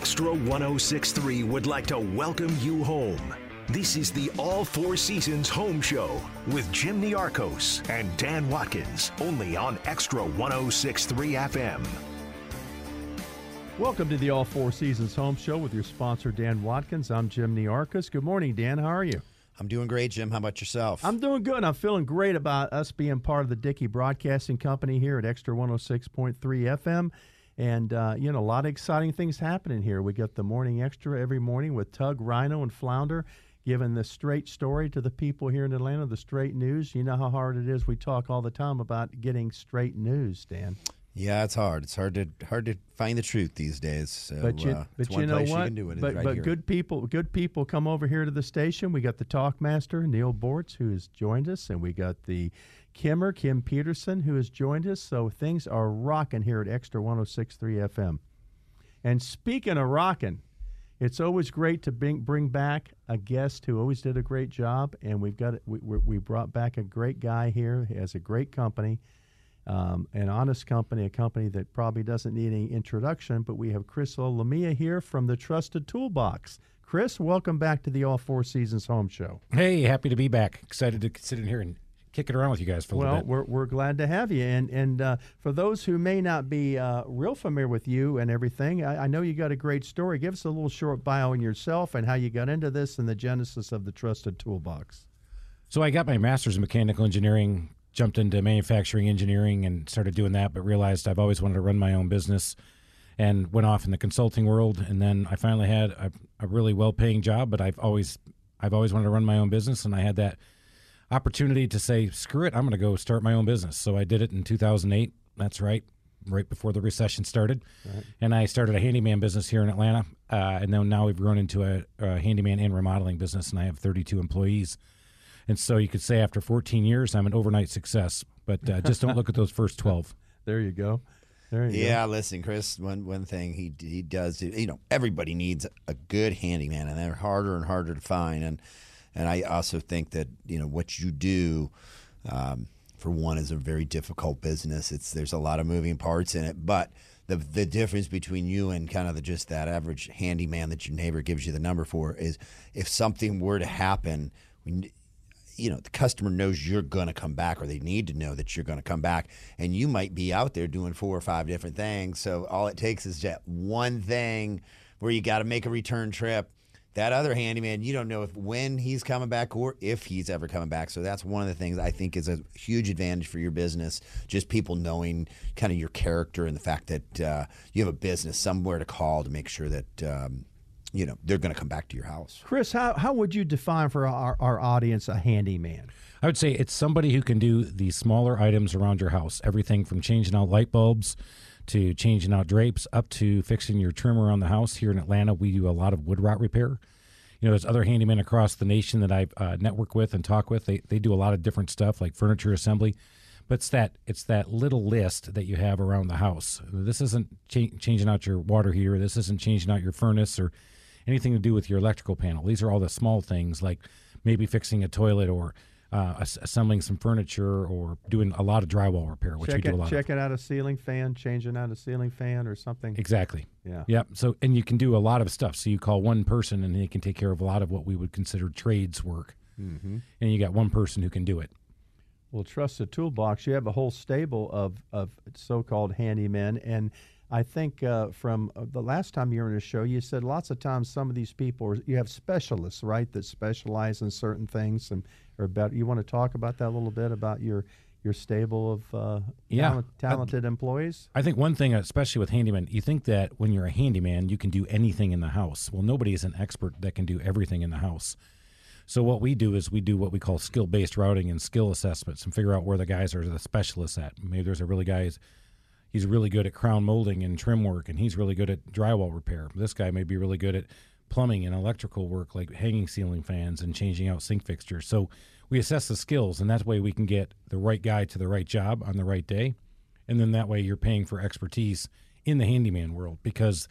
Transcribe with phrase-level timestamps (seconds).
[0.00, 3.34] Extra 1063 would like to welcome you home.
[3.68, 9.58] This is the All Four Seasons Home Show with Jim Niarchos and Dan Watkins, only
[9.58, 11.86] on Extra 1063 FM.
[13.78, 17.10] Welcome to the All Four Seasons Home Show with your sponsor, Dan Watkins.
[17.10, 18.10] I'm Jim Niarchos.
[18.10, 18.78] Good morning, Dan.
[18.78, 19.20] How are you?
[19.58, 20.30] I'm doing great, Jim.
[20.30, 21.04] How about yourself?
[21.04, 21.62] I'm doing good.
[21.62, 25.54] I'm feeling great about us being part of the Dickey Broadcasting Company here at Extra
[25.54, 27.10] 106.3 FM.
[27.60, 30.00] And, uh, you know, a lot of exciting things happening here.
[30.00, 33.26] We got the morning extra every morning with Tug, Rhino, and Flounder
[33.66, 36.94] giving the straight story to the people here in Atlanta, the straight news.
[36.94, 37.86] You know how hard it is.
[37.86, 40.78] We talk all the time about getting straight news, Dan.
[41.12, 41.82] Yeah, it's hard.
[41.82, 44.08] It's hard to hard to find the truth these days.
[44.08, 45.76] So, but you, uh, but you know what?
[45.76, 46.42] You but right but here.
[46.42, 48.92] good people, good people come over here to the station.
[48.92, 52.52] We got the talk master Neal Boortz who has joined us, and we got the
[53.00, 55.00] Kimmer Kim Peterson who has joined us.
[55.00, 58.18] So things are rocking here at Extra 106.3 FM.
[59.02, 60.42] And speaking of rocking,
[60.98, 64.94] it's always great to bring bring back a guest who always did a great job,
[65.00, 67.86] and we've got we we brought back a great guy here.
[67.88, 69.00] He has a great company
[69.66, 73.86] um, an honest company, a company that probably doesn't need any introduction, but we have
[73.86, 76.58] Chris Lolomia here from the Trusted Toolbox.
[76.82, 79.40] Chris, welcome back to the All Four Seasons Home Show.
[79.52, 80.60] Hey, happy to be back.
[80.62, 81.76] Excited to sit in here and
[82.12, 83.28] kick it around with you guys for a well, little bit.
[83.28, 84.44] Well, we're, we're glad to have you.
[84.44, 88.30] And and uh, for those who may not be uh, real familiar with you and
[88.30, 90.18] everything, I, I, know you got a great story.
[90.18, 93.08] Give us a little short bio on yourself and how you got into this and
[93.08, 95.06] the genesis of the Trusted Toolbox.
[95.68, 100.32] So I got my master's in mechanical engineering jumped into manufacturing engineering and started doing
[100.32, 102.56] that, but realized I've always wanted to run my own business
[103.18, 104.84] and went off in the consulting world.
[104.88, 108.18] And then I finally had a, a really well paying job, but I've always
[108.60, 110.38] I've always wanted to run my own business, and I had that
[111.10, 114.04] opportunity to say, "Screw it, I'm going to go start my own business." So I
[114.04, 115.12] did it in 2008.
[115.36, 115.84] That's right,
[116.28, 118.04] right before the recession started, right.
[118.20, 120.04] and I started a handyman business here in Atlanta.
[120.28, 123.64] Uh, and then now we've grown into a, a handyman and remodeling business, and I
[123.64, 124.78] have 32 employees.
[125.48, 128.24] And so you could say after 14 years, I'm an overnight success.
[128.46, 130.14] But uh, just don't look at those first 12.
[130.46, 131.02] There you go.
[131.50, 132.12] There you yeah, go.
[132.12, 132.78] listen, Chris.
[132.78, 137.14] One one thing he he does, you know, everybody needs a good handyman, and they're
[137.14, 138.42] harder and harder to find.
[138.42, 138.62] And
[139.14, 141.70] and I also think that you know what you do.
[142.28, 142.66] Um,
[142.96, 144.92] for one, is a very difficult business.
[144.92, 146.90] It's there's a lot of moving parts in it, but
[147.28, 150.96] the the difference between you and kind of the, just that average handyman that your
[150.96, 152.36] neighbor gives you the number for is
[152.74, 154.32] if something were to happen,
[155.60, 158.34] you know the customer knows you're going to come back or they need to know
[158.34, 159.28] that you're going to come back
[159.58, 162.76] and you might be out there doing four or five different things so all it
[162.76, 164.62] takes is that one thing
[165.00, 166.50] where you got to make a return trip
[166.94, 170.48] that other handyman you don't know if when he's coming back or if he's ever
[170.48, 173.38] coming back so that's one of the things i think is a huge advantage for
[173.38, 177.84] your business just people knowing kind of your character and the fact that uh, you
[177.84, 180.44] have a business somewhere to call to make sure that um,
[180.92, 182.40] you know they're going to come back to your house.
[182.44, 185.88] Chris, how, how would you define for our, our audience a handyman?
[186.22, 189.84] I would say it's somebody who can do the smaller items around your house, everything
[189.84, 191.16] from changing out light bulbs
[191.70, 194.76] to changing out drapes up to fixing your trim around the house.
[194.76, 196.78] Here in Atlanta, we do a lot of wood rot repair.
[197.40, 200.50] You know, there's other handymen across the nation that I uh, network with and talk
[200.50, 200.66] with.
[200.66, 202.96] They, they do a lot of different stuff like furniture assembly,
[203.48, 206.60] but it's that it's that little list that you have around the house.
[206.72, 208.98] This isn't cha- changing out your water heater.
[208.98, 210.52] This isn't changing out your furnace or
[211.06, 212.44] anything to do with your electrical panel.
[212.44, 213.78] These are all the small things like
[214.24, 215.54] maybe fixing a toilet or
[215.92, 219.68] uh, assembling some furniture or doing a lot of drywall repair, which check we do
[219.70, 219.90] it, a lot.
[219.90, 220.22] Checking of.
[220.22, 222.94] out a ceiling fan, changing out a ceiling fan, or something.
[222.96, 223.46] Exactly.
[223.64, 223.84] Yeah.
[223.88, 224.08] Yep.
[224.14, 225.56] So and you can do a lot of stuff.
[225.56, 227.86] So you call one person and they can take care of a lot of what
[227.86, 229.36] we would consider trades work.
[229.60, 229.98] Mm-hmm.
[230.20, 231.50] And you got one person who can do it.
[232.32, 236.92] Well, Trusted Toolbox, you have a whole stable of of so-called handymen and
[237.32, 240.24] I think uh, from uh, the last time you were in a show, you said
[240.24, 244.10] lots of times some of these people, are, you have specialists, right, that specialize in
[244.10, 245.04] certain things and
[245.40, 245.74] are better.
[245.74, 247.64] You want to talk about that a little bit about your
[248.02, 249.68] your stable of uh, yeah.
[249.68, 251.08] talent, talented I, employees?
[251.14, 254.38] I think one thing, especially with handyman, you think that when you're a handyman, you
[254.38, 255.70] can do anything in the house.
[255.70, 258.16] Well, nobody is an expert that can do everything in the house.
[258.86, 262.24] So what we do is we do what we call skill-based routing and skill assessments
[262.24, 264.14] and figure out where the guys are the specialists at.
[264.22, 265.18] Maybe there's a really guys
[265.92, 269.14] he's really good at crown molding and trim work, and he's really good at drywall
[269.14, 269.48] repair.
[269.54, 270.64] This guy may be really good at
[271.10, 274.86] plumbing and electrical work, like hanging ceiling fans and changing out sink fixtures.
[274.86, 275.10] So
[275.50, 278.28] we assess the skills, and that way we can get the right guy to the
[278.28, 279.56] right job on the right day,
[280.08, 281.88] and then that way you're paying for expertise
[282.24, 283.68] in the handyman world because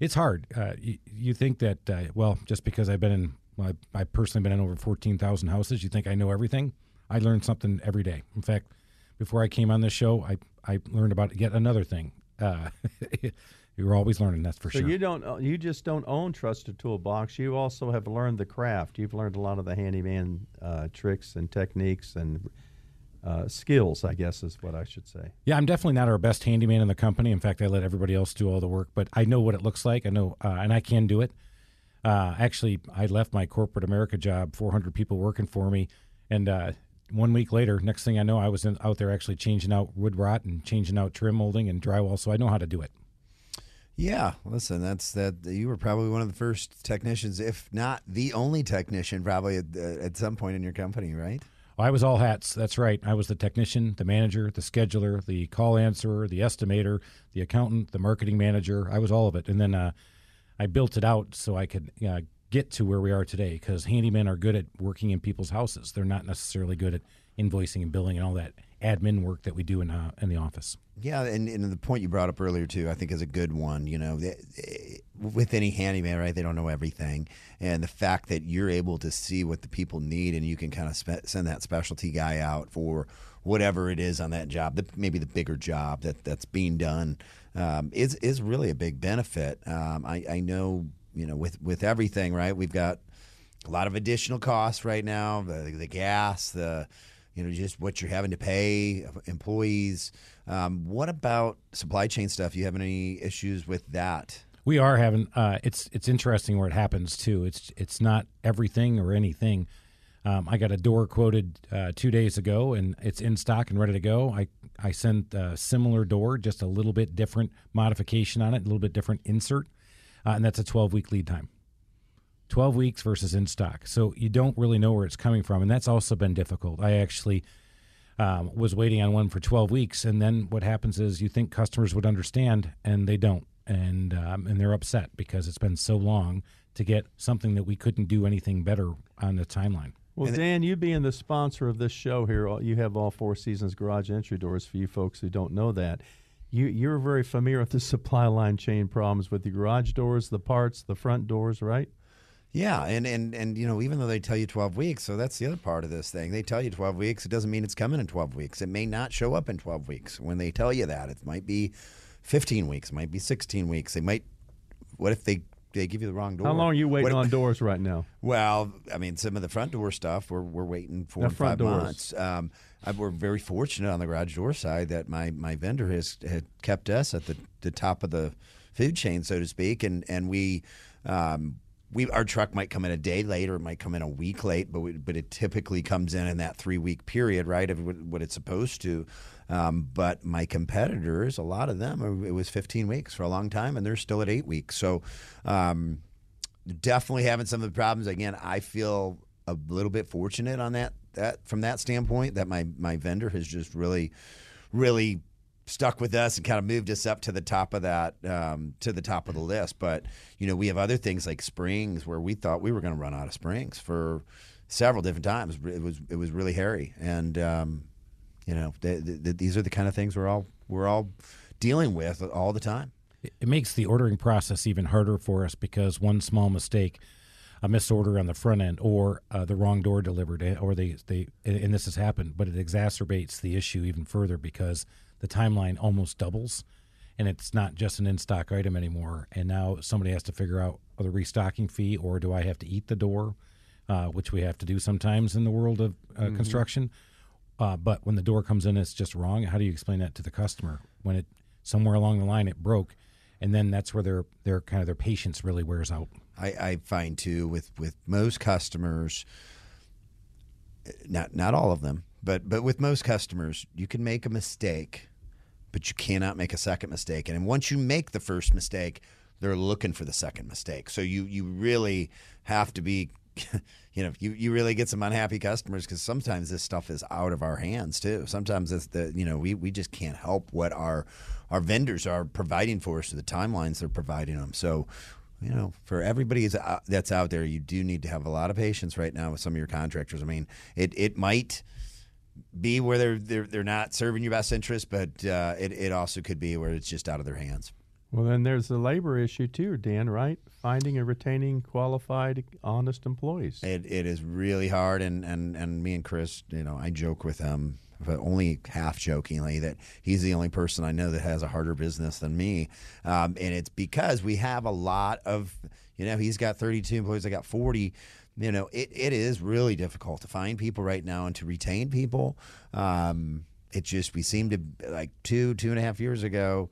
[0.00, 0.46] it's hard.
[0.54, 4.12] Uh, you, you, think that uh, well, just because I've been in, well, I, I've
[4.12, 6.72] personally been in over fourteen thousand houses, you think I know everything?
[7.08, 8.22] I learn something every day.
[8.34, 8.72] In fact,
[9.18, 12.12] before I came on this show, I I learned about yet another thing.
[12.40, 12.70] Uh,
[13.80, 14.88] you're always learning, that's for so sure.
[14.88, 17.38] you don't uh, you just don't own Trusted Toolbox.
[17.38, 18.98] You also have learned the craft.
[18.98, 22.48] You've learned a lot of the handyman uh, tricks and techniques and
[23.24, 25.32] uh, skills, I guess is what I should say.
[25.44, 27.32] Yeah, I'm definitely not our best handyman in the company.
[27.32, 29.62] In fact, I let everybody else do all the work, but I know what it
[29.62, 30.06] looks like.
[30.06, 31.32] I know, uh, and I can do it.
[32.02, 35.88] Uh, actually, I left my corporate America job, 400 people working for me,
[36.30, 36.72] and uh,
[37.12, 39.96] one week later, next thing I know, I was in, out there actually changing out
[39.96, 42.80] wood rot and changing out trim molding and drywall, so I know how to do
[42.80, 42.90] it.
[43.96, 45.36] Yeah, listen, that's that.
[45.44, 49.66] You were probably one of the first technicians, if not the only technician, probably at,
[49.76, 51.42] uh, at some point in your company, right?
[51.76, 52.54] Well, I was all hats.
[52.54, 53.00] That's right.
[53.04, 57.00] I was the technician, the manager, the scheduler, the call answerer, the estimator,
[57.32, 58.88] the accountant, the marketing manager.
[58.90, 59.92] I was all of it, and then uh,
[60.58, 62.20] I built it out so I could uh,
[62.50, 63.52] get to where we are today.
[63.54, 65.92] Because handymen are good at working in people's houses.
[65.92, 67.02] They're not necessarily good at
[67.38, 70.36] invoicing and billing and all that admin work that we do in uh, in the
[70.36, 70.76] office.
[71.02, 73.52] Yeah, and, and the point you brought up earlier too, I think is a good
[73.52, 73.86] one.
[73.86, 74.20] You know,
[75.18, 76.34] with any handyman, right?
[76.34, 77.28] They don't know everything,
[77.58, 80.70] and the fact that you're able to see what the people need, and you can
[80.70, 83.06] kind of spe- send that specialty guy out for
[83.42, 87.16] whatever it is on that job, the, maybe the bigger job that that's being done,
[87.54, 89.58] um, is is really a big benefit.
[89.66, 92.54] Um, I, I know, you know, with with everything, right?
[92.56, 92.98] We've got
[93.66, 96.86] a lot of additional costs right now, the, the gas, the
[97.40, 100.12] you know, just what you're having to pay employees.
[100.46, 102.54] Um, what about supply chain stuff?
[102.54, 104.44] You having any issues with that?
[104.66, 105.28] We are having.
[105.34, 107.44] Uh, it's it's interesting where it happens too.
[107.44, 109.68] It's it's not everything or anything.
[110.22, 113.80] Um, I got a door quoted uh, two days ago, and it's in stock and
[113.80, 114.30] ready to go.
[114.30, 114.48] I
[114.78, 118.78] I sent a similar door, just a little bit different modification on it, a little
[118.78, 119.66] bit different insert,
[120.26, 121.48] uh, and that's a 12 week lead time.
[122.50, 123.86] 12 weeks versus in stock.
[123.86, 125.62] So you don't really know where it's coming from.
[125.62, 126.82] And that's also been difficult.
[126.82, 127.42] I actually
[128.18, 130.04] um, was waiting on one for 12 weeks.
[130.04, 133.46] And then what happens is you think customers would understand, and they don't.
[133.66, 136.42] And, um, and they're upset because it's been so long
[136.74, 139.92] to get something that we couldn't do anything better on the timeline.
[140.16, 143.74] Well, Dan, you being the sponsor of this show here, you have all four seasons
[143.74, 146.00] garage entry doors for you folks who don't know that.
[146.50, 150.40] You, you're very familiar with the supply line chain problems with the garage doors, the
[150.40, 151.88] parts, the front doors, right?
[152.52, 155.38] Yeah, and, and and you know, even though they tell you 12 weeks, so that's
[155.38, 156.32] the other part of this thing.
[156.32, 158.60] They tell you 12 weeks, it doesn't mean it's coming in 12 weeks.
[158.60, 160.18] It may not show up in 12 weeks.
[160.18, 161.72] When they tell you that, it might be
[162.22, 163.94] 15 weeks, might be 16 weeks.
[163.94, 164.24] They might
[164.96, 165.42] what if they
[165.72, 166.48] they give you the wrong door?
[166.48, 168.04] How long are you waiting what, on doors right now?
[168.20, 171.82] Well, I mean, some of the front door stuff we're we're waiting for five doors.
[171.82, 172.14] months.
[172.14, 172.50] Um,
[172.84, 176.46] I, we're very fortunate on the garage door side that my my vendor has had
[176.62, 178.32] kept us at the, the top of the
[178.72, 180.62] food chain, so to speak, and and we
[181.04, 181.56] um,
[181.92, 184.08] we our truck might come in a day late or it might come in a
[184.08, 187.68] week late, but we, but it typically comes in in that three week period, right?
[187.68, 189.06] Of what it's supposed to.
[189.48, 193.50] Um, but my competitors, a lot of them, it was 15 weeks for a long
[193.50, 194.76] time, and they're still at eight weeks.
[194.76, 195.02] So
[195.44, 196.02] um,
[196.80, 198.06] definitely having some of the problems.
[198.06, 199.18] Again, I feel
[199.48, 203.44] a little bit fortunate on that that from that standpoint that my my vendor has
[203.46, 204.12] just really
[204.72, 205.20] really
[205.70, 208.74] stuck with us and kind of moved us up to the top of that um,
[208.80, 209.78] to the top of the list.
[209.78, 210.04] But
[210.38, 213.00] you know, we have other things like springs where we thought we were going to
[213.00, 214.22] run out of springs for
[214.68, 215.58] several different times.
[215.64, 217.84] It was it was really hairy, and um,
[218.46, 221.08] you know, these are the kind of things we're all we're all
[221.60, 222.92] dealing with all the time.
[223.22, 227.00] It makes the ordering process even harder for us because one small mistake
[227.62, 230.96] a misorder on the front end or uh, the wrong door delivered eh, or they,
[231.06, 234.86] they and this has happened but it exacerbates the issue even further because
[235.20, 236.64] the timeline almost doubles
[237.18, 239.28] and it's not just an in-stock item anymore.
[239.32, 242.66] And now somebody has to figure out the restocking fee or do i have to
[242.66, 243.34] eat the door
[243.90, 246.36] uh, which we have to do sometimes in the world of uh, mm-hmm.
[246.36, 246.90] construction.
[247.58, 249.42] Uh, but when the door comes in it's just wrong.
[249.42, 250.80] How do you explain that to the customer?
[251.02, 251.26] When it
[251.62, 252.96] somewhere along the line it broke
[253.40, 256.08] and then that's where their their kind of their patience really wears out.
[256.38, 259.26] I, I find too with with most customers
[261.08, 265.09] not not all of them but but with most customers you can make a mistake
[265.72, 267.28] but you cannot make a second mistake.
[267.28, 269.00] And once you make the first mistake,
[269.40, 270.90] they're looking for the second mistake.
[270.90, 272.10] So you you really
[272.44, 273.10] have to be
[273.92, 277.32] you know, you, you really get some unhappy customers because sometimes this stuff is out
[277.32, 278.24] of our hands too.
[278.26, 281.06] Sometimes it's the you know we, we just can't help what our
[281.50, 284.52] our vendors are providing for us, or the timelines they're providing them.
[284.52, 284.86] So
[285.40, 288.50] you know, for everybody uh, that's out there, you do need to have a lot
[288.50, 290.22] of patience right now with some of your contractors.
[290.22, 290.46] I mean,
[290.76, 291.62] it, it might
[292.58, 296.20] be where they're, they're, they're not serving your best interest, but uh, it, it also
[296.20, 297.72] could be where it's just out of their hands.
[298.12, 300.38] Well, then there's the labor issue too, Dan, right?
[300.48, 303.60] Finding and retaining qualified, honest employees.
[303.62, 305.00] It, it is really hard.
[305.00, 308.98] And, and, and me and Chris, you know, I joke with him but only half
[308.98, 312.68] jokingly, that he's the only person I know that has a harder business than me.
[313.04, 315.54] Um, and it's because we have a lot of,
[315.96, 317.92] you know, he's got 32 employees, I got 40.
[318.36, 321.90] You know, it, it is really difficult to find people right now and to retain
[321.90, 322.38] people.
[322.72, 324.58] Um, it just, we seem to,
[324.88, 326.70] like two, two and a half years ago,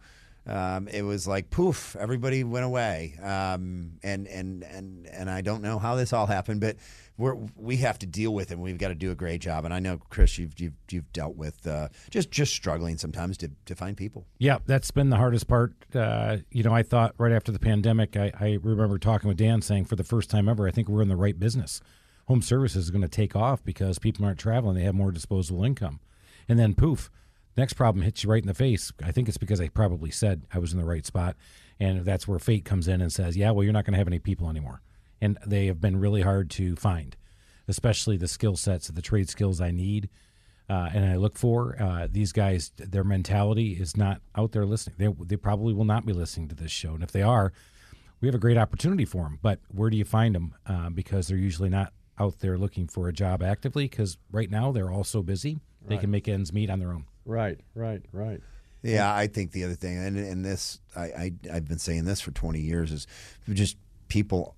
[0.48, 5.62] um, it was like poof, everybody went away, um, and and and and I don't
[5.62, 6.76] know how this all happened, but
[7.18, 8.54] we're we have to deal with it.
[8.54, 11.12] and We've got to do a great job, and I know Chris, you've you've, you've
[11.12, 14.26] dealt with uh, just just struggling sometimes to, to find people.
[14.38, 15.74] Yeah, that's been the hardest part.
[15.94, 19.60] Uh, you know, I thought right after the pandemic, I, I remember talking with Dan
[19.60, 21.80] saying for the first time ever, I think we're in the right business.
[22.26, 25.64] Home services is going to take off because people aren't traveling; they have more disposable
[25.64, 26.00] income,
[26.48, 27.10] and then poof
[27.58, 28.92] Next problem hits you right in the face.
[29.02, 31.34] I think it's because I probably said I was in the right spot.
[31.80, 34.06] And that's where fate comes in and says, yeah, well, you're not going to have
[34.06, 34.80] any people anymore.
[35.20, 37.16] And they have been really hard to find,
[37.66, 40.08] especially the skill sets, the trade skills I need
[40.70, 41.76] uh, and I look for.
[41.82, 44.94] Uh, these guys, their mentality is not out there listening.
[44.96, 46.94] They, they probably will not be listening to this show.
[46.94, 47.52] And if they are,
[48.20, 49.40] we have a great opportunity for them.
[49.42, 50.54] But where do you find them?
[50.64, 54.70] Uh, because they're usually not out there looking for a job actively because right now
[54.70, 57.04] they're all so busy, they can make ends meet on their own.
[57.24, 58.40] Right, right, right.
[58.82, 62.20] Yeah, I think the other thing, and, and this, I, I, I've been saying this
[62.20, 63.06] for 20 years, is
[63.48, 63.76] just
[64.08, 64.54] people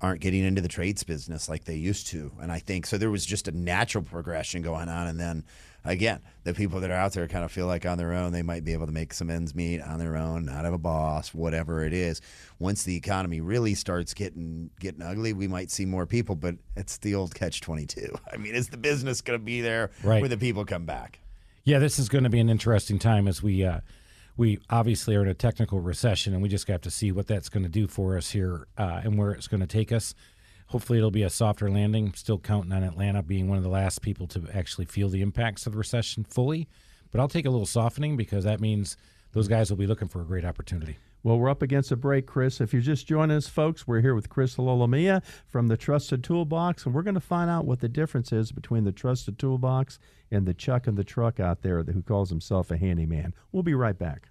[0.00, 2.32] aren't getting into the trades business like they used to.
[2.40, 5.08] And I think so there was just a natural progression going on.
[5.08, 5.44] And then
[5.84, 8.42] again, the people that are out there kind of feel like on their own, they
[8.42, 11.34] might be able to make some ends meet on their own, not have a boss,
[11.34, 12.22] whatever it is.
[12.58, 16.96] Once the economy really starts getting getting ugly, we might see more people, but it's
[16.98, 18.08] the old catch 22.
[18.32, 20.22] I mean, is the business going to be there right.
[20.22, 21.20] when the people come back?
[21.62, 23.80] Yeah, this is going to be an interesting time as we uh,
[24.36, 27.50] we obviously are in a technical recession, and we just have to see what that's
[27.50, 30.14] going to do for us here uh, and where it's going to take us.
[30.68, 32.14] Hopefully, it'll be a softer landing.
[32.14, 35.66] Still counting on Atlanta being one of the last people to actually feel the impacts
[35.66, 36.66] of the recession fully,
[37.10, 38.96] but I'll take a little softening because that means
[39.32, 40.96] those guys will be looking for a great opportunity.
[41.22, 42.62] Well, we're up against a break, Chris.
[42.62, 46.86] If you're just joining us, folks, we're here with Chris Lolomia from the Trusted Toolbox,
[46.86, 49.98] and we're going to find out what the difference is between the Trusted Toolbox
[50.30, 53.34] and the Chuck and the truck out there who calls himself a handyman.
[53.52, 54.30] We'll be right back.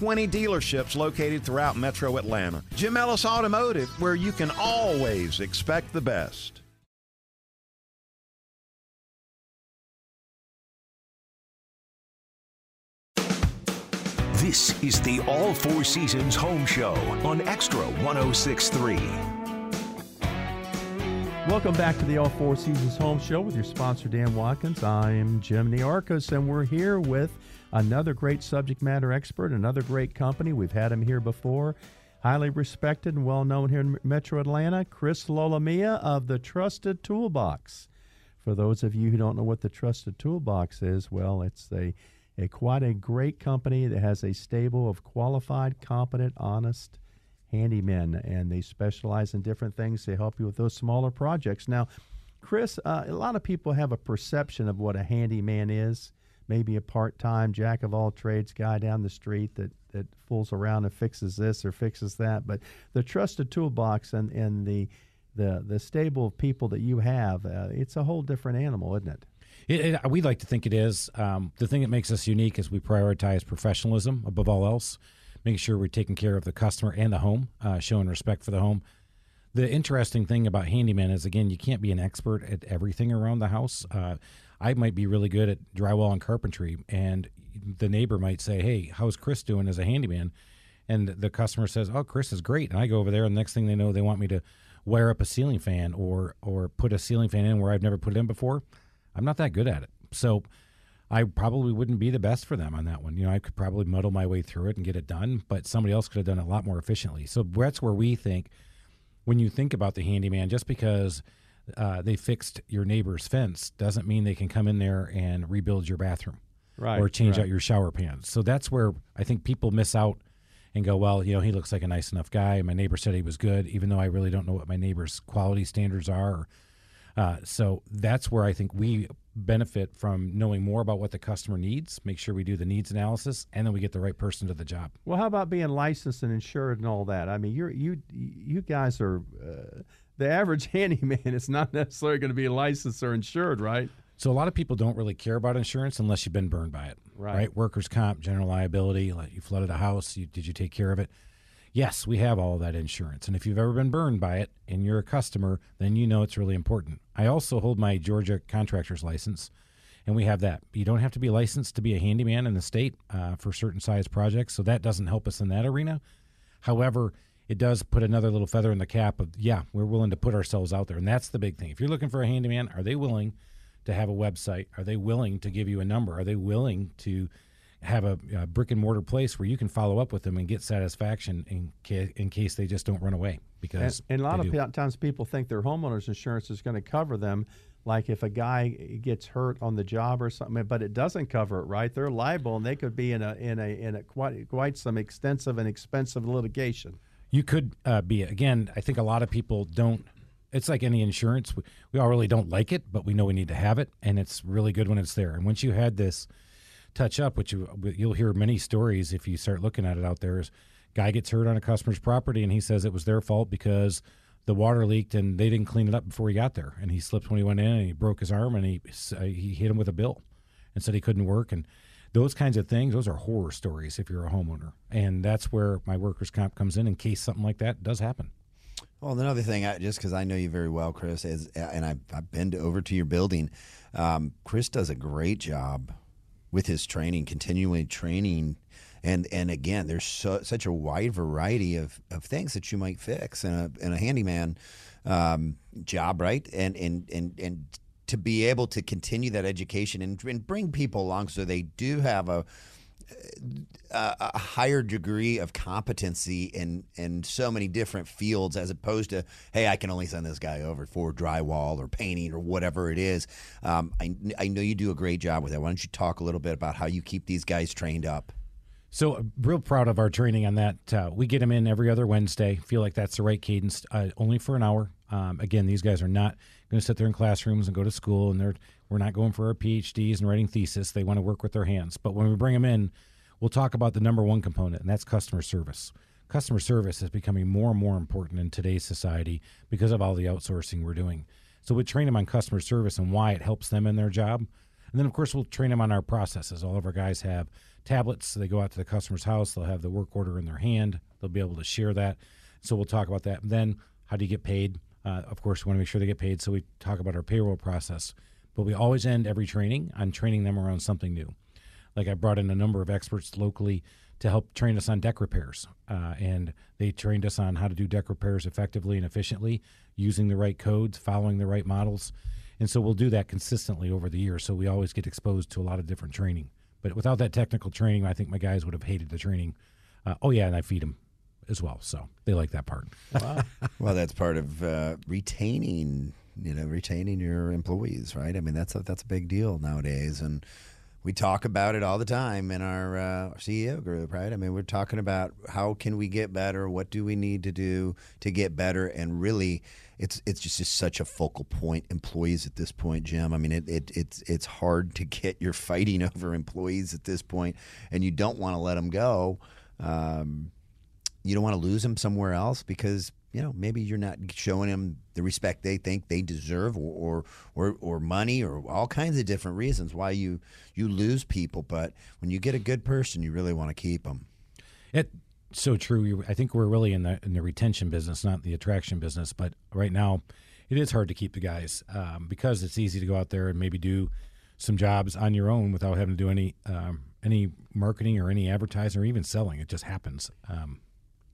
[0.00, 2.64] 20 dealerships located throughout metro Atlanta.
[2.74, 6.62] Jim Ellis Automotive, where you can always expect the best.
[14.36, 18.96] This is the All Four Seasons Home Show on Extra 1063.
[21.46, 24.82] Welcome back to the All Four Seasons Home Show with your sponsor, Dan Watkins.
[24.82, 27.36] I'm Jim Niarchos, and we're here with
[27.72, 30.52] another great subject matter expert, another great company.
[30.52, 31.76] We've had him here before.
[32.22, 37.88] Highly respected and well known here in Metro Atlanta, Chris Lolomia of the Trusted Toolbox.
[38.44, 41.94] For those of you who don't know what the Trusted Toolbox is, well, it's a,
[42.36, 46.98] a quite a great company that has a stable of qualified, competent, honest
[47.52, 51.68] handymen, and they specialize in different things to help you with those smaller projects.
[51.68, 51.88] Now,
[52.40, 56.12] Chris, uh, a lot of people have a perception of what a handyman is.
[56.50, 60.84] Maybe a part-time jack of all trades guy down the street that, that fools around
[60.84, 62.44] and fixes this or fixes that.
[62.44, 62.58] But
[62.92, 64.88] the trusted toolbox and, and the
[65.36, 69.08] the the stable of people that you have, uh, it's a whole different animal, isn't
[69.08, 69.26] it?
[69.68, 71.08] It, it, we like to think it is.
[71.14, 74.98] Um, the thing that makes us unique is we prioritize professionalism above all else,
[75.44, 78.50] making sure we're taking care of the customer and the home, uh, showing respect for
[78.50, 78.82] the home.
[79.54, 83.38] The interesting thing about handyman is, again, you can't be an expert at everything around
[83.38, 83.86] the house.
[83.90, 84.16] Uh,
[84.60, 87.28] I might be really good at drywall and carpentry, and
[87.78, 90.32] the neighbor might say, "Hey, how's Chris doing as a handyman?"
[90.88, 93.40] And the customer says, "Oh, Chris is great." And I go over there, and the
[93.40, 94.42] next thing they know, they want me to
[94.84, 97.98] wire up a ceiling fan or or put a ceiling fan in where I've never
[97.98, 98.62] put it in before.
[99.14, 100.42] I'm not that good at it, so
[101.10, 103.16] I probably wouldn't be the best for them on that one.
[103.16, 105.66] You know, I could probably muddle my way through it and get it done, but
[105.66, 107.26] somebody else could have done it a lot more efficiently.
[107.26, 108.48] So that's where we think
[109.24, 111.22] when you think about the handyman, just because
[111.76, 115.88] uh, they fixed your neighbor's fence doesn't mean they can come in there and rebuild
[115.88, 116.38] your bathroom
[116.76, 116.98] Right.
[116.98, 117.42] or change right.
[117.42, 118.28] out your shower pans.
[118.30, 120.18] So that's where I think people miss out
[120.74, 122.62] and go, well, you know, he looks like a nice enough guy.
[122.62, 125.20] My neighbor said he was good, even though I really don't know what my neighbor's
[125.20, 126.48] quality standards are.
[127.16, 131.58] Uh, so that's where I think we benefit from knowing more about what the customer
[131.58, 134.48] needs, make sure we do the needs analysis, and then we get the right person
[134.48, 134.92] to the job.
[135.04, 137.28] Well, how about being licensed and insured and all that?
[137.28, 139.82] I mean, you're you you guys are uh,
[140.20, 143.88] the average handyman is not necessarily going to be licensed or insured, right?
[144.16, 146.86] So a lot of people don't really care about insurance unless you've been burned by
[146.86, 147.54] it, Right.
[147.56, 150.98] Workers' comp, general liability, like you flooded a house, you, did you take care of
[150.98, 151.10] it?
[151.72, 154.84] Yes, we have all that insurance, and if you've ever been burned by it and
[154.84, 157.00] you're a customer, then you know it's really important.
[157.16, 159.50] I also hold my Georgia contractor's license,
[160.06, 160.62] and we have that.
[160.74, 163.52] You don't have to be licensed to be a handyman in the state uh, for
[163.52, 166.00] certain size projects, so that doesn't help us in that arena.
[166.62, 167.12] However,
[167.50, 170.34] it does put another little feather in the cap of yeah, we're willing to put
[170.36, 171.70] ourselves out there, and that's the big thing.
[171.70, 173.32] If you're looking for a handyman, are they willing
[173.86, 174.66] to have a website?
[174.78, 176.16] Are they willing to give you a number?
[176.16, 177.28] Are they willing to
[177.82, 180.46] have a, a brick and mortar place where you can follow up with them and
[180.46, 183.32] get satisfaction in ca- in case they just don't run away?
[183.32, 186.76] And, Because and a lot of pe- times people think their homeowner's insurance is going
[186.76, 187.46] to cover them.
[187.84, 188.68] Like if a guy
[189.02, 191.92] gets hurt on the job or something, but it doesn't cover it, right?
[191.92, 194.96] They're liable, and they could be in a in a in a quite quite some
[194.96, 197.00] extensive and expensive litigation.
[197.30, 198.70] You could uh, be again.
[198.74, 200.04] I think a lot of people don't.
[200.52, 201.54] It's like any insurance.
[201.54, 201.62] We,
[201.92, 204.18] we all really don't like it, but we know we need to have it, and
[204.18, 205.30] it's really good when it's there.
[205.30, 206.26] And once you had this
[206.94, 210.18] touch up, which you, you'll hear many stories if you start looking at it out
[210.20, 210.50] there, is
[210.94, 214.02] guy gets hurt on a customer's property, and he says it was their fault because
[214.46, 216.98] the water leaked and they didn't clean it up before he got there, and he
[216.98, 218.80] slipped when he went in, and he broke his arm, and he
[219.16, 220.22] uh, he hit him with a bill,
[220.74, 221.66] and said he couldn't work, and
[222.12, 224.72] those kinds of things, those are horror stories if you're a homeowner.
[224.90, 228.30] And that's where my workers' comp comes in in case something like that does happen.
[229.00, 232.00] Well, another thing, I, just because I know you very well, Chris, is, and I've,
[232.12, 233.50] I've been to, over to your building,
[233.94, 235.92] um, Chris does a great job
[236.52, 238.56] with his training, continually training.
[239.02, 243.00] And, and again, there's so, such a wide variety of, of things that you might
[243.00, 244.58] fix in a, in a handyman
[245.06, 246.46] um, job, right?
[246.52, 247.64] And, and, and, and
[248.10, 252.00] to be able to continue that education and, and bring people along so they do
[252.00, 252.44] have a,
[253.92, 259.68] a, higher degree of competency in in so many different fields as opposed to hey
[259.68, 263.26] I can only send this guy over for drywall or painting or whatever it is.
[263.62, 265.60] Um, I I know you do a great job with that.
[265.60, 268.32] Why don't you talk a little bit about how you keep these guys trained up?
[268.92, 270.92] So, uh, real proud of our training on that.
[270.92, 272.56] Uh, we get them in every other Wednesday.
[272.56, 274.90] Feel like that's the right cadence, uh, only for an hour.
[275.12, 276.36] Um, again, these guys are not
[276.70, 278.54] going to sit there in classrooms and go to school, and they're
[278.88, 280.92] we're not going for our PhDs and writing thesis.
[280.92, 281.96] They want to work with their hands.
[281.96, 282.90] But when we bring them in,
[283.38, 285.92] we'll talk about the number one component, and that's customer service.
[286.28, 290.26] Customer service is becoming more and more important in today's society because of all the
[290.26, 291.26] outsourcing we're doing.
[291.62, 294.40] So we train them on customer service and why it helps them in their job.
[294.40, 296.64] And then, of course, we'll train them on our processes.
[296.64, 297.48] All of our guys have
[297.84, 298.26] tablets.
[298.26, 299.54] So they go out to the customer's house.
[299.54, 300.98] They'll have the work order in their hand.
[301.20, 302.16] They'll be able to share that.
[302.60, 303.42] So we'll talk about that.
[303.42, 304.78] And then, how do you get paid?
[305.04, 306.42] Uh, of course, we want to make sure they get paid.
[306.42, 308.14] So we talk about our payroll process.
[308.54, 311.34] But we always end every training on training them around something new.
[311.96, 313.82] Like I brought in a number of experts locally
[314.18, 315.66] to help train us on deck repairs.
[315.88, 319.62] Uh, and they trained us on how to do deck repairs effectively and efficiently,
[319.96, 322.12] using the right codes, following the right models.
[322.58, 324.44] And so we'll do that consistently over the years.
[324.44, 326.50] So we always get exposed to a lot of different training.
[326.82, 329.54] But without that technical training, I think my guys would have hated the training.
[330.04, 330.96] Uh, oh, yeah, and I feed them
[331.50, 331.78] as well.
[331.80, 332.88] So they like that part.
[333.78, 338.36] Well, that's part of uh, retaining you know retaining your employees, right?
[338.36, 340.44] I mean that's a, that's a big deal nowadays, and
[341.02, 344.32] we talk about it all the time in our uh, CEO group, right?
[344.32, 347.52] I mean, we're talking about how can we get better, what do we need to
[347.52, 349.62] do to get better, and really,
[349.98, 351.86] it's it's just, just such a focal point.
[351.90, 353.32] Employees at this point, Jim.
[353.32, 355.36] I mean, it, it it's it's hard to get.
[355.40, 357.56] You're fighting over employees at this point,
[357.90, 359.38] and you don't want to let them go.
[359.78, 360.50] Um,
[361.22, 364.70] you don't want to lose them somewhere else because you know maybe you're not showing
[364.70, 369.24] them the respect they think they deserve or, or or money or all kinds of
[369.24, 370.40] different reasons why you
[370.74, 371.62] you lose people.
[371.62, 374.26] But when you get a good person you really want to keep them
[374.92, 375.10] it
[375.52, 376.24] so true.
[376.28, 379.32] I think we're really in the in the retention business not the attraction business.
[379.32, 380.22] But right now
[380.68, 383.48] it is hard to keep the guys um, because it's easy to go out there
[383.48, 384.10] and maybe do
[384.56, 388.48] some jobs on your own without having to do any um, any marketing or any
[388.48, 389.60] advertising or even selling.
[389.60, 390.30] It just happens.
[390.48, 390.80] Um,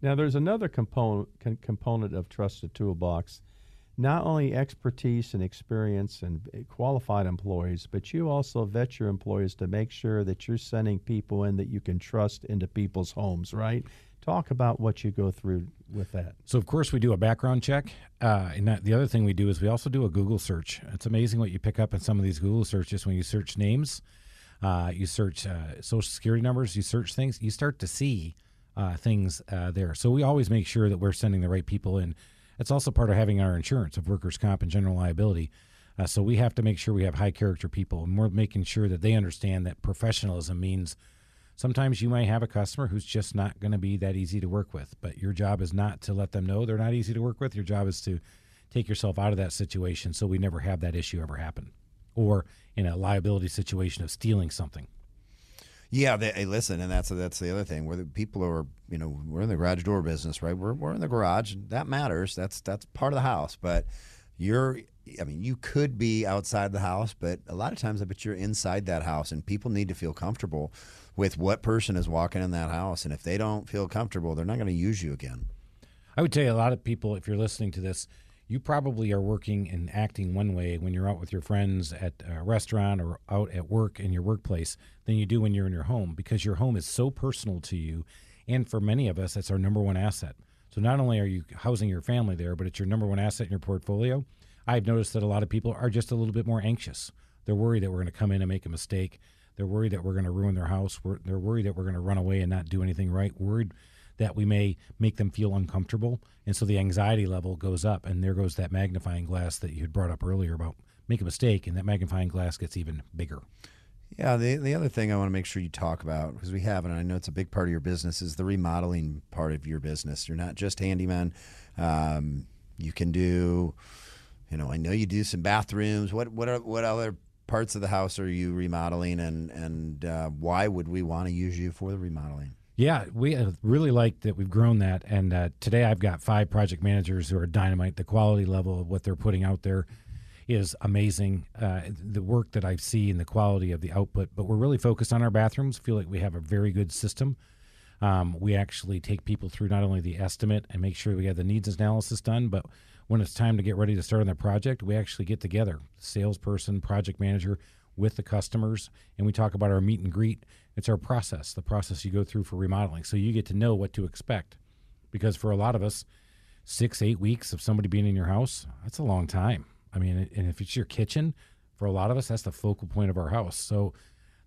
[0.07, 1.29] now, there's another component
[1.62, 3.40] component of Trusted Toolbox.
[3.99, 9.66] Not only expertise and experience and qualified employees, but you also vet your employees to
[9.66, 13.85] make sure that you're sending people in that you can trust into people's homes, right?
[14.21, 16.37] Talk about what you go through with that.
[16.45, 17.90] So, of course, we do a background check.
[18.21, 20.81] Uh, and that, the other thing we do is we also do a Google search.
[20.92, 23.59] It's amazing what you pick up in some of these Google searches when you search
[23.59, 24.03] names,
[24.62, 28.37] uh, you search uh, social security numbers, you search things, you start to see
[28.77, 29.95] uh, things uh, there.
[29.95, 32.15] So we always make sure that we're sending the right people in.
[32.59, 35.51] It's also part of having our insurance of workers' comp and general liability.
[35.99, 38.65] Uh, so we have to make sure we have high character people, and we're making
[38.65, 40.97] sure that they understand that professionalism means
[41.57, 44.49] sometimes you might have a customer who's just not going to be that easy to
[44.49, 44.95] work with.
[45.01, 47.55] But your job is not to let them know they're not easy to work with.
[47.55, 48.21] Your job is to
[48.71, 51.73] take yourself out of that situation so we never have that issue ever happen,
[52.15, 54.87] or in a liability situation of stealing something.
[55.90, 58.99] Yeah, they, hey, listen, and that's that's the other thing where the people are, you
[58.99, 60.57] know, we're in the garage door business, right?
[60.57, 62.35] We're we're in the garage, that matters.
[62.35, 63.87] That's that's part of the house, but
[64.37, 64.81] you're
[65.20, 68.25] I mean, you could be outside the house, but a lot of times I bet
[68.25, 70.72] you're inside that house, and people need to feel comfortable
[71.14, 73.05] with what person is walking in that house.
[73.05, 75.46] And if they don't feel comfortable, they're not going to use you again.
[76.16, 78.09] I would tell you a lot of people, if you're listening to this,
[78.48, 82.14] you probably are working and acting one way when you're out with your friends at
[82.28, 85.72] a restaurant or out at work in your workplace than you do when you're in
[85.72, 88.04] your home because your home is so personal to you.
[88.46, 90.37] And for many of us, that's our number one asset.
[90.70, 93.46] So not only are you housing your family there, but it's your number one asset
[93.46, 94.24] in your portfolio.
[94.66, 97.11] I've noticed that a lot of people are just a little bit more anxious.
[97.44, 99.20] They're worried that we're going to come in and make a mistake.
[99.56, 101.00] They're worried that we're going to ruin their house.
[101.24, 103.32] they're worried that we're going to run away and not do anything right.
[103.40, 103.72] Worried
[104.18, 106.20] that we may make them feel uncomfortable.
[106.46, 109.81] And so the anxiety level goes up, and there goes that magnifying glass that you
[109.81, 110.76] had brought up earlier about
[111.09, 113.42] make a mistake, and that magnifying glass gets even bigger.
[114.16, 116.61] Yeah, the the other thing I want to make sure you talk about because we
[116.61, 119.52] have, and I know it's a big part of your business, is the remodeling part
[119.52, 120.29] of your business.
[120.29, 121.35] You're not just handyman.
[121.76, 122.46] Um,
[122.79, 123.74] you can do,
[124.50, 126.12] you know, I know you do some bathrooms.
[126.12, 130.29] What what are what other parts of the house are you remodeling, and and uh,
[130.31, 132.55] why would we want to use you for the remodeling?
[132.79, 135.03] Yeah, we really like that we've grown that.
[135.07, 137.97] And uh, today I've got five project managers who are dynamite.
[137.97, 139.87] The quality level of what they're putting out there
[140.47, 141.47] is amazing.
[141.59, 144.77] Uh, the work that I see and the quality of the output, but we're really
[144.77, 145.79] focused on our bathrooms.
[145.79, 147.37] Feel like we have a very good system.
[148.03, 151.37] Um, we actually take people through not only the estimate and make sure we have
[151.37, 152.67] the needs analysis done, but
[153.07, 155.81] when it's time to get ready to start on the project, we actually get together,
[155.97, 157.59] salesperson, project manager,
[157.97, 160.45] with the customers, and we talk about our meet and greet.
[160.77, 163.05] It's our process, the process you go through for remodeling.
[163.05, 164.57] So you get to know what to expect.
[165.11, 166.05] Because for a lot of us,
[166.65, 169.65] six, eight weeks of somebody being in your house, that's a long time.
[169.95, 171.35] I mean, and if it's your kitchen,
[171.77, 173.57] for a lot of us, that's the focal point of our house.
[173.57, 173.95] So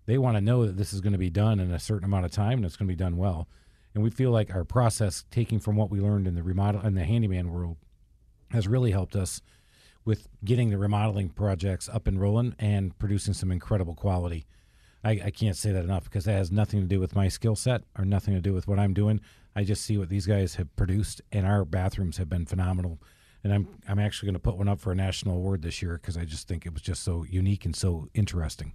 [0.06, 2.24] they want to know that this is going to be done in a certain amount
[2.24, 3.48] of time and it's going to be done well.
[3.94, 6.94] And we feel like our process, taking from what we learned in the remodel in
[6.94, 7.76] the handyman world,
[8.50, 9.42] has really helped us
[10.04, 14.46] with getting the remodeling projects up and rolling and producing some incredible quality.
[15.02, 17.56] I, I, can't say that enough because that has nothing to do with my skill
[17.56, 19.20] set or nothing to do with what I'm doing.
[19.56, 23.00] I just see what these guys have produced, and our bathrooms have been phenomenal.
[23.42, 25.94] And I'm I'm actually going to put one up for a national award this year
[25.94, 28.74] because I just think it was just so unique and so interesting.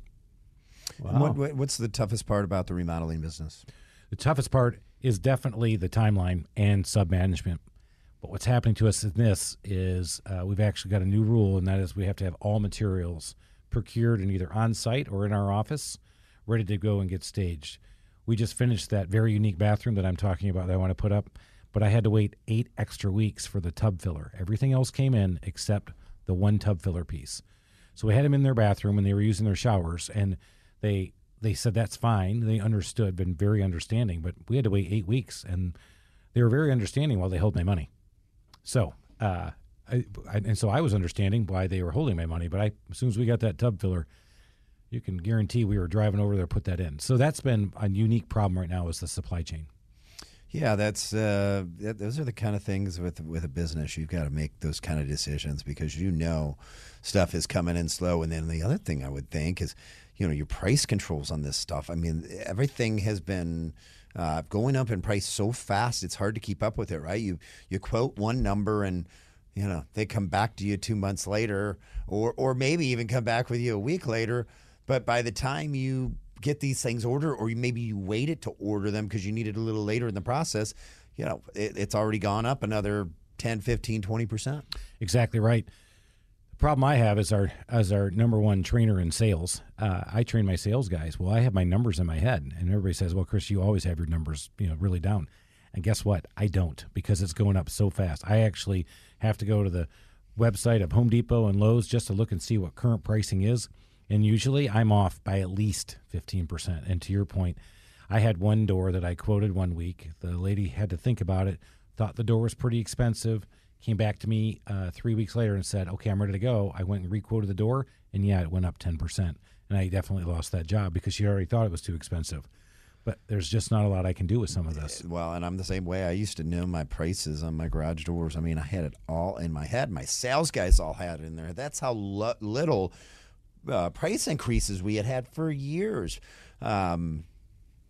[0.99, 1.33] Wow.
[1.33, 3.65] What, what's the toughest part about the remodeling business?
[4.09, 7.61] The toughest part is definitely the timeline and sub management.
[8.21, 11.57] But what's happening to us in this is uh, we've actually got a new rule,
[11.57, 13.35] and that is we have to have all materials
[13.69, 15.99] procured and either on site or in our office,
[16.45, 17.77] ready to go and get staged.
[18.25, 20.95] We just finished that very unique bathroom that I'm talking about that I want to
[20.95, 21.29] put up,
[21.71, 24.31] but I had to wait eight extra weeks for the tub filler.
[24.39, 25.91] Everything else came in except
[26.25, 27.41] the one tub filler piece.
[27.93, 30.37] So we had them in their bathroom and they were using their showers, and
[30.81, 32.39] they they said that's fine.
[32.41, 35.77] They understood, been very understanding, but we had to wait eight weeks, and
[36.33, 37.91] they were very understanding while they held my money.
[38.63, 39.51] So uh,
[39.91, 42.47] I, I, and so I was understanding why they were holding my money.
[42.47, 44.07] But I, as soon as we got that tub filler,
[44.95, 46.97] you can guarantee we were driving over there, put that in.
[46.99, 49.67] So that's been a unique problem right now is the supply chain.
[50.49, 54.23] Yeah, that's uh, those are the kind of things with with a business you've got
[54.23, 56.57] to make those kind of decisions because you know
[57.01, 58.23] stuff is coming in slow.
[58.23, 59.75] And then the other thing I would think is,
[60.15, 61.89] you know, your price controls on this stuff.
[61.89, 63.73] I mean, everything has been
[64.15, 67.19] uh, going up in price so fast; it's hard to keep up with it, right?
[67.19, 69.09] You you quote one number and
[69.55, 71.77] you know they come back to you two months later,
[72.07, 74.47] or or maybe even come back with you a week later.
[74.85, 78.91] But by the time you get these things ordered, or maybe you waited to order
[78.91, 80.73] them because you needed a little later in the process,
[81.15, 84.63] you know, it, it's already gone up another 10, 15, 20%.
[84.99, 85.65] Exactly right.
[86.51, 89.61] The problem I have is our as our number one trainer in sales.
[89.77, 91.19] Uh, I train my sales guys.
[91.19, 93.83] Well, I have my numbers in my head, and everybody says, "Well, Chris, you always
[93.83, 95.27] have your numbers, you know, really down."
[95.73, 96.27] And guess what?
[96.37, 98.23] I don't because it's going up so fast.
[98.25, 98.85] I actually
[99.19, 99.89] have to go to the
[100.39, 103.67] website of Home Depot and Lowe's just to look and see what current pricing is.
[104.09, 106.89] And usually I'm off by at least 15%.
[106.89, 107.57] And to your point,
[108.09, 110.11] I had one door that I quoted one week.
[110.19, 111.59] The lady had to think about it,
[111.95, 113.47] thought the door was pretty expensive,
[113.81, 116.71] came back to me uh, three weeks later and said, okay, I'm ready to go.
[116.75, 119.35] I went and requoted the door, and yeah, it went up 10%.
[119.69, 122.47] And I definitely lost that job because she already thought it was too expensive.
[123.03, 125.03] But there's just not a lot I can do with some of this.
[125.03, 126.05] Well, and I'm the same way.
[126.05, 128.35] I used to know my prices on my garage doors.
[128.35, 129.91] I mean, I had it all in my head.
[129.91, 131.53] My sales guys all had it in there.
[131.53, 132.93] That's how lo- little
[133.69, 136.19] uh, price increases we had had for years.
[136.61, 137.25] Um,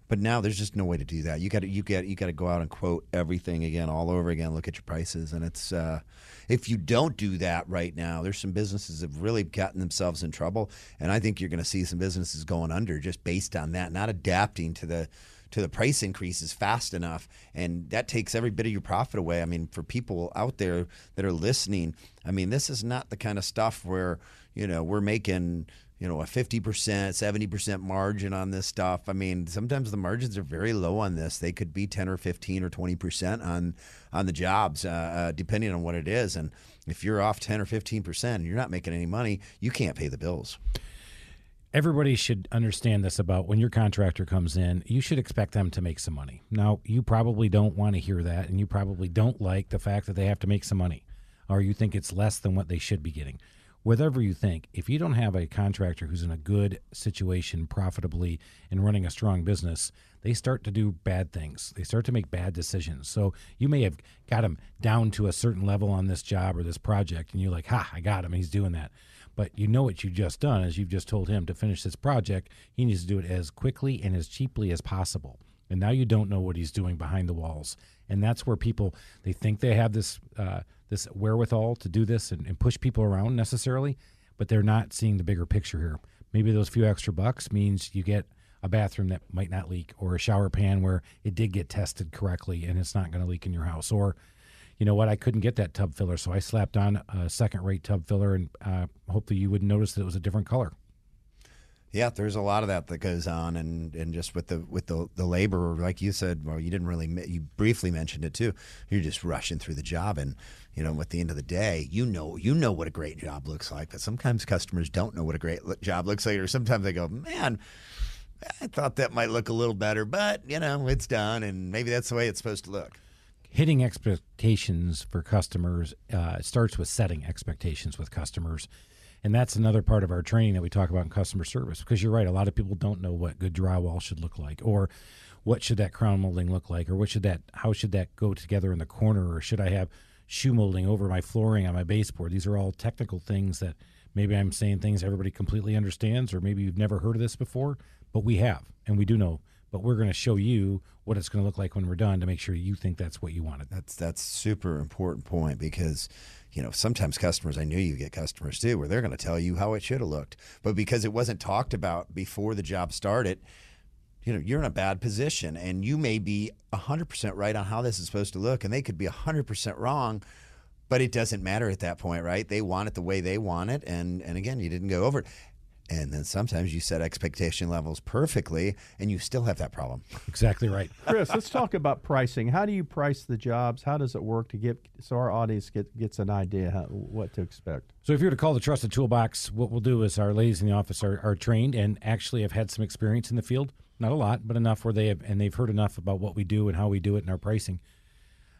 [0.08, 1.40] but now there's just no way to do that.
[1.40, 4.12] You got to you got you got to go out and quote everything again, all
[4.12, 4.54] over again.
[4.54, 6.00] Look at your prices, and it's uh,
[6.48, 10.22] if you don't do that right now, there's some businesses that have really gotten themselves
[10.22, 13.56] in trouble, and I think you're going to see some businesses going under just based
[13.56, 15.10] on that, not adapting to the
[15.56, 19.42] to the price increases fast enough, and that takes every bit of your profit away.
[19.42, 23.16] I mean, for people out there that are listening, I mean, this is not the
[23.16, 24.20] kind of stuff where
[24.54, 29.08] you know we're making you know a 50% 70% margin on this stuff.
[29.08, 31.38] I mean sometimes the margins are very low on this.
[31.38, 33.76] They could be 10 or 15 or 20% on
[34.12, 36.36] on the jobs uh, uh, depending on what it is.
[36.36, 36.52] And
[36.86, 40.10] if you're off 10 or 15% and you're not making any money you can't pay
[40.10, 40.60] the bills
[41.76, 45.82] everybody should understand this about when your contractor comes in, you should expect them to
[45.82, 46.42] make some money.
[46.50, 50.06] Now, you probably don't want to hear that, and you probably don't like the fact
[50.06, 51.04] that they have to make some money,
[51.50, 53.42] or you think it's less than what they should be getting
[53.86, 58.40] whatever you think, if you don't have a contractor who's in a good situation profitably
[58.72, 59.92] and running a strong business,
[60.24, 61.72] they start to do bad things.
[61.76, 63.08] They start to make bad decisions.
[63.08, 66.64] So you may have got him down to a certain level on this job or
[66.64, 68.34] this project, and you're like, ha, I got him.
[68.34, 68.92] He's doing that.
[69.36, 71.96] But you know what you've just done is you've just told him to finish this
[71.96, 72.50] project.
[72.72, 75.40] He needs to do it as quickly and as cheaply as possible.
[75.70, 77.76] And now you don't know what he's doing behind the walls.
[78.08, 80.20] And that's where people, they think they have this.
[80.38, 83.98] Uh, this wherewithal to do this and, and push people around necessarily,
[84.38, 86.00] but they're not seeing the bigger picture here.
[86.34, 88.26] Maybe those few extra bucks means you get
[88.62, 92.12] a bathroom that might not leak or a shower pan where it did get tested
[92.12, 94.16] correctly and it's not going to leak in your house or
[94.78, 97.64] you know what i couldn't get that tub filler so i slapped on a second
[97.64, 100.74] rate tub filler and uh, hopefully you wouldn't notice that it was a different color
[101.96, 104.88] yeah, there's a lot of that that goes on, and, and just with the with
[104.88, 108.52] the the labor, like you said, well, you didn't really you briefly mentioned it too.
[108.90, 110.36] You're just rushing through the job, and
[110.74, 113.18] you know, at the end of the day, you know you know what a great
[113.18, 116.48] job looks like, but sometimes customers don't know what a great job looks like, or
[116.48, 117.60] sometimes they go, man.
[118.60, 121.92] I thought that might look a little better, but you know, it's done, and maybe
[121.92, 123.00] that's the way it's supposed to look.
[123.56, 128.68] Hitting expectations for customers uh, starts with setting expectations with customers
[129.24, 132.04] and that's another part of our training that we talk about in customer service because
[132.04, 132.28] you're right.
[132.28, 134.90] A lot of people don't know what good drywall should look like or
[135.46, 138.34] what should that crown molding look like or what should that how should that go
[138.34, 139.88] together in the corner or should I have
[140.28, 142.34] shoe molding over my flooring on my baseboard.
[142.34, 143.78] These are all technical things that
[144.14, 147.78] maybe I'm saying things everybody completely understands or maybe you've never heard of this before,
[148.12, 149.40] but we have and we do know
[149.72, 152.20] but we're going to show you what it's going to look like when we're done
[152.20, 153.70] to make sure you think that's what you wanted.
[153.70, 156.10] That's that's super important point because
[156.56, 159.38] you know, sometimes customers, I knew you get customers too, where they're going to tell
[159.38, 160.38] you how it should have looked.
[160.64, 163.42] But because it wasn't talked about before the job started,
[164.24, 167.82] you know, you're in a bad position and you may be 100% right on how
[167.82, 170.24] this is supposed to look and they could be 100% wrong,
[170.88, 172.48] but it doesn't matter at that point, right?
[172.48, 175.20] They want it the way they want it and and again, you didn't go over
[175.20, 175.28] it.
[175.90, 180.02] And then sometimes you set expectation levels perfectly and you still have that problem.
[180.28, 180.92] Exactly right.
[181.06, 182.50] Chris, let's talk about pricing.
[182.50, 183.84] How do you price the jobs?
[183.84, 187.32] How does it work to get so our audience get, gets an idea how, what
[187.34, 187.94] to expect?
[188.02, 190.62] So if you were to call the Trusted Toolbox, what we'll do is our ladies
[190.62, 193.72] in the office are, are trained and actually have had some experience in the field.
[193.98, 196.44] Not a lot, but enough where they have, and they've heard enough about what we
[196.44, 197.80] do and how we do it and our pricing.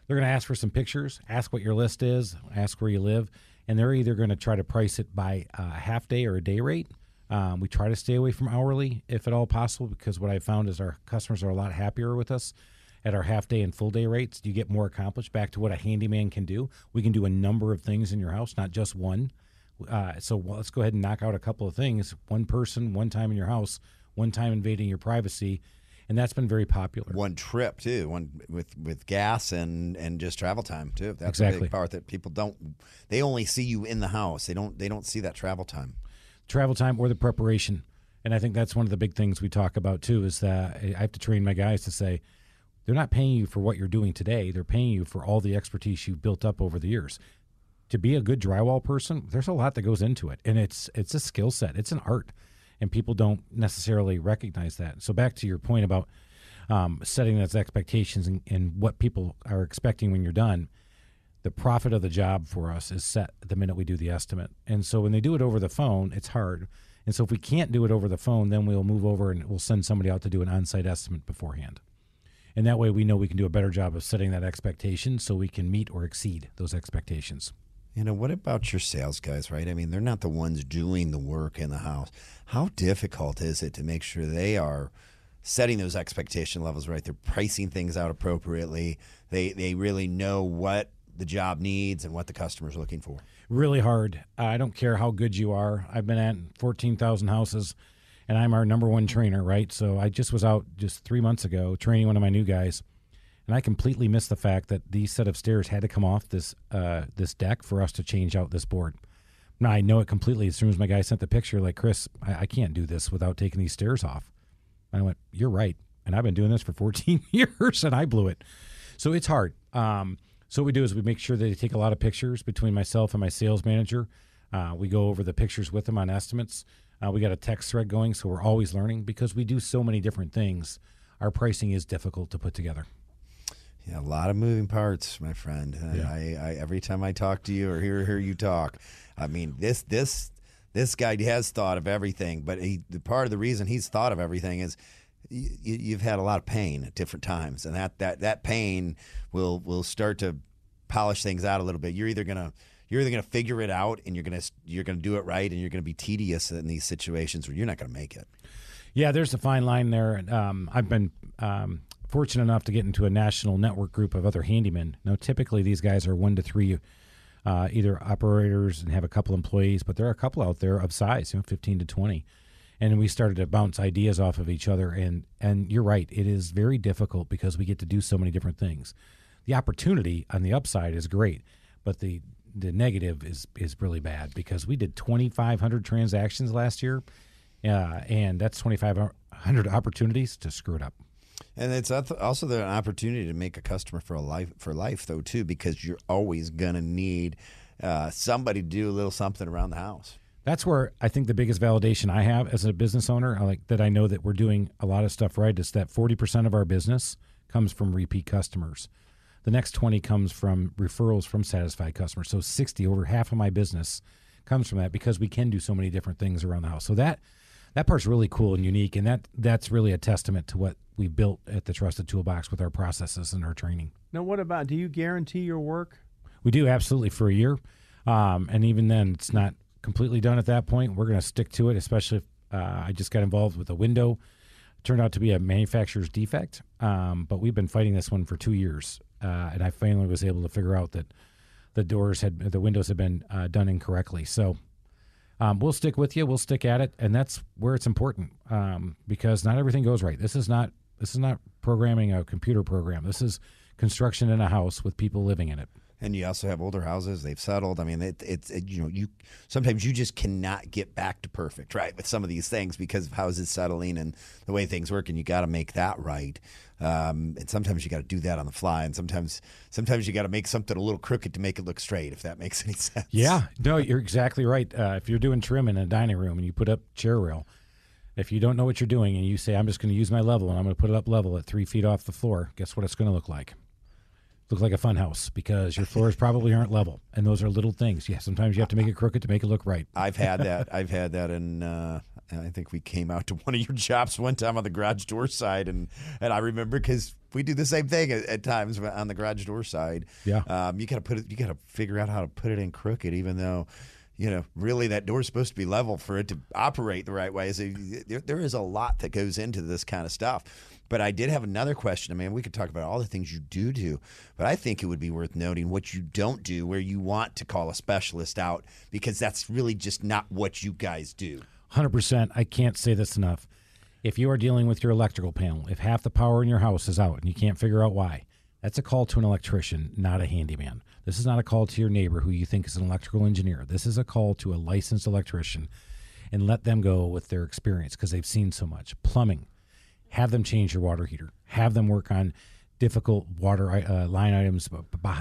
[0.06, 3.00] They're going to ask for some pictures, ask what your list is, ask where you
[3.00, 3.30] live,
[3.68, 6.42] and they're either going to try to price it by a half day or a
[6.42, 6.86] day rate.
[7.28, 10.38] Um, we try to stay away from hourly if at all possible because what I
[10.38, 12.54] found is our customers are a lot happier with us
[13.04, 14.40] at our half day and full day rates.
[14.44, 15.32] You get more accomplished.
[15.32, 16.70] Back to what a handyman can do.
[16.92, 19.32] We can do a number of things in your house, not just one.
[19.88, 22.14] Uh, so well, let's go ahead and knock out a couple of things.
[22.28, 23.80] One person, one time in your house,
[24.14, 25.60] one time invading your privacy,
[26.08, 27.12] and that's been very popular.
[27.12, 31.12] One trip too, one with with gas and and just travel time too.
[31.18, 31.58] That's Exactly.
[31.58, 32.56] a big part that people don't.
[33.08, 34.46] They only see you in the house.
[34.46, 34.78] They don't.
[34.78, 35.94] They don't see that travel time.
[36.48, 37.82] Travel time or the preparation.
[38.24, 40.80] And I think that's one of the big things we talk about too is that
[40.82, 42.20] I have to train my guys to say
[42.84, 44.50] they're not paying you for what you're doing today.
[44.50, 47.18] They're paying you for all the expertise you've built up over the years.
[47.90, 50.90] To be a good drywall person, there's a lot that goes into it, and it's
[50.92, 51.76] it's a skill set.
[51.76, 52.32] It's an art,
[52.80, 55.02] and people don't necessarily recognize that.
[55.02, 56.08] So back to your point about
[56.68, 60.68] um, setting those expectations and, and what people are expecting when you're done
[61.46, 64.50] the profit of the job for us is set the minute we do the estimate.
[64.66, 66.66] And so when they do it over the phone, it's hard.
[67.06, 69.44] And so if we can't do it over the phone, then we'll move over and
[69.44, 71.78] we'll send somebody out to do an on-site estimate beforehand.
[72.56, 75.20] And that way we know we can do a better job of setting that expectation
[75.20, 77.52] so we can meet or exceed those expectations.
[77.94, 79.68] You know, what about your sales guys, right?
[79.68, 82.10] I mean, they're not the ones doing the work in the house.
[82.46, 84.90] How difficult is it to make sure they are
[85.46, 87.04] setting those expectation levels right?
[87.04, 88.98] They're pricing things out appropriately.
[89.30, 93.18] They they really know what the job needs and what the customer's looking for.
[93.48, 94.24] Really hard.
[94.36, 95.86] I don't care how good you are.
[95.92, 97.74] I've been at 14,000 houses
[98.28, 99.72] and I'm our number one trainer, right?
[99.72, 102.82] So I just was out just three months ago training one of my new guys,
[103.46, 106.28] and I completely missed the fact that these set of stairs had to come off
[106.28, 108.96] this uh, this deck for us to change out this board.
[109.60, 111.60] Now I know it completely as soon as my guy sent the picture.
[111.60, 114.30] Like Chris, I, I can't do this without taking these stairs off.
[114.92, 118.04] And I went, "You're right." And I've been doing this for 14 years, and I
[118.04, 118.44] blew it.
[118.96, 119.54] So it's hard.
[119.72, 121.98] Um, so what we do is we make sure that they take a lot of
[121.98, 124.08] pictures between myself and my sales manager.
[124.52, 126.64] Uh, we go over the pictures with them on estimates.
[127.04, 129.82] Uh, we got a text thread going, so we're always learning because we do so
[129.82, 130.78] many different things.
[131.20, 132.86] Our pricing is difficult to put together.
[133.86, 135.76] Yeah, a lot of moving parts, my friend.
[135.94, 136.08] Yeah.
[136.08, 138.78] I, I, every time I talk to you or hear hear you talk,
[139.16, 140.32] I mean this this
[140.72, 142.42] this guy has thought of everything.
[142.42, 144.76] But he, the part of the reason he's thought of everything is
[145.28, 148.96] you, you've had a lot of pain at different times, and that that that pain
[149.32, 150.36] will will start to
[150.88, 151.94] polish things out a little bit.
[151.94, 152.52] You're either gonna
[152.88, 155.60] you're either gonna figure it out and you're gonna you're gonna do it right, and
[155.60, 158.26] you're gonna be tedious in these situations where you're not gonna make it.
[158.94, 160.22] Yeah, there's a fine line there.
[160.30, 164.42] Um, I've been um, fortunate enough to get into a national network group of other
[164.42, 164.94] handymen.
[165.04, 166.78] Now, typically these guys are one to three,
[167.44, 170.78] uh, either operators and have a couple employees, but there are a couple out there
[170.78, 172.24] of size, you know, 15 to 20.
[172.80, 174.90] And we started to bounce ideas off of each other.
[174.90, 178.30] And and you're right, it is very difficult because we get to do so many
[178.30, 178.94] different things.
[179.46, 181.42] The opportunity on the upside is great,
[181.84, 182.20] but the
[182.54, 187.02] the negative is is really bad because we did 2,500 transactions last year,
[187.64, 190.94] uh, and that's 2,500 opportunities to screw it up.
[191.56, 195.20] And it's also the opportunity to make a customer for a life for life though
[195.20, 197.36] too, because you're always gonna need
[197.82, 200.18] uh, somebody to do a little something around the house.
[200.46, 203.66] That's where I think the biggest validation I have as a business owner, I like
[203.66, 206.54] that I know that we're doing a lot of stuff right, is that 40% of
[206.54, 207.16] our business
[207.48, 208.88] comes from repeat customers.
[209.42, 212.30] The next 20 comes from referrals from satisfied customers.
[212.30, 214.02] So 60 over half of my business
[214.44, 216.84] comes from that because we can do so many different things around the house.
[216.84, 217.18] So that
[217.74, 221.08] that part's really cool and unique and that that's really a testament to what we
[221.08, 223.90] built at the Trusted Toolbox with our processes and our training.
[224.12, 224.68] Now, what about?
[224.68, 225.98] Do you guarantee your work?
[226.44, 227.58] We do absolutely for a year,
[228.06, 229.54] um, and even then, it's not
[229.86, 230.96] completely done at that point.
[230.96, 233.74] We're going to stick to it, especially if uh, I just got involved with a
[233.74, 234.18] window.
[234.82, 238.36] Turned out to be a manufacturer's defect, um, but we've been fighting this one for
[238.36, 241.14] two years, uh, and I finally was able to figure out that
[241.74, 244.24] the doors had the windows had been uh, done incorrectly.
[244.24, 244.56] So
[245.38, 246.26] um, we'll stick with you.
[246.26, 250.18] We'll stick at it, and that's where it's important um, because not everything goes right.
[250.18, 253.04] This is not this is not programming a computer program.
[253.04, 253.38] This is
[253.76, 255.68] construction in a house with people living in it.
[256.00, 257.80] And you also have older houses; they've settled.
[257.80, 259.08] I mean, it, it's it, you know you
[259.48, 261.96] sometimes you just cannot get back to perfect, right?
[261.96, 265.16] With some of these things because of houses settling and the way things work, and
[265.16, 266.38] you got to make that right.
[266.78, 269.40] Um, and sometimes you got to do that on the fly, and sometimes
[269.70, 272.22] sometimes you got to make something a little crooked to make it look straight, if
[272.22, 273.06] that makes any sense.
[273.10, 274.72] Yeah, no, you're exactly right.
[274.78, 277.46] Uh, if you're doing trim in a dining room and you put up chair rail,
[278.16, 280.10] if you don't know what you're doing and you say, I'm just going to use
[280.10, 282.12] my level and I'm going to put it up level at three feet off the
[282.12, 283.54] floor, guess what it's going to look like?
[284.50, 287.00] Look like a fun house because your floors probably aren't level.
[287.14, 288.08] And those are little things.
[288.08, 289.88] Yeah, sometimes you have to make it crooked to make it look right.
[289.94, 290.68] I've had that.
[290.72, 293.76] I've had that in uh, and I think we came out to one of your
[293.76, 295.88] shops one time on the garage door side, and
[296.20, 299.44] and I remember because we do the same thing at, at, times on the garage
[299.44, 300.06] door side.
[300.24, 301.30] Yeah, um, you got to put it.
[301.30, 303.66] You got to figure out how to put it in crooked, even though.
[304.18, 307.12] You know, really, that door is supposed to be level for it to operate the
[307.12, 307.52] right way.
[307.52, 307.70] So
[308.06, 310.42] there, there is a lot that goes into this kind of stuff.
[310.88, 312.12] But I did have another question.
[312.12, 314.00] I mean, we could talk about all the things you do do,
[314.36, 317.36] but I think it would be worth noting what you don't do, where you want
[317.36, 321.42] to call a specialist out, because that's really just not what you guys do.
[321.72, 322.30] 100%.
[322.34, 323.46] I can't say this enough.
[324.04, 326.88] If you are dealing with your electrical panel, if half the power in your house
[326.88, 328.24] is out and you can't figure out why,
[328.62, 330.82] that's a call to an electrician, not a handyman.
[331.04, 333.64] This is not a call to your neighbor who you think is an electrical engineer.
[333.68, 335.68] This is a call to a licensed electrician
[336.32, 339.00] and let them go with their experience because they've seen so much.
[339.02, 339.46] Plumbing,
[340.10, 342.32] have them change your water heater, have them work on
[342.78, 344.68] difficult water uh, line items,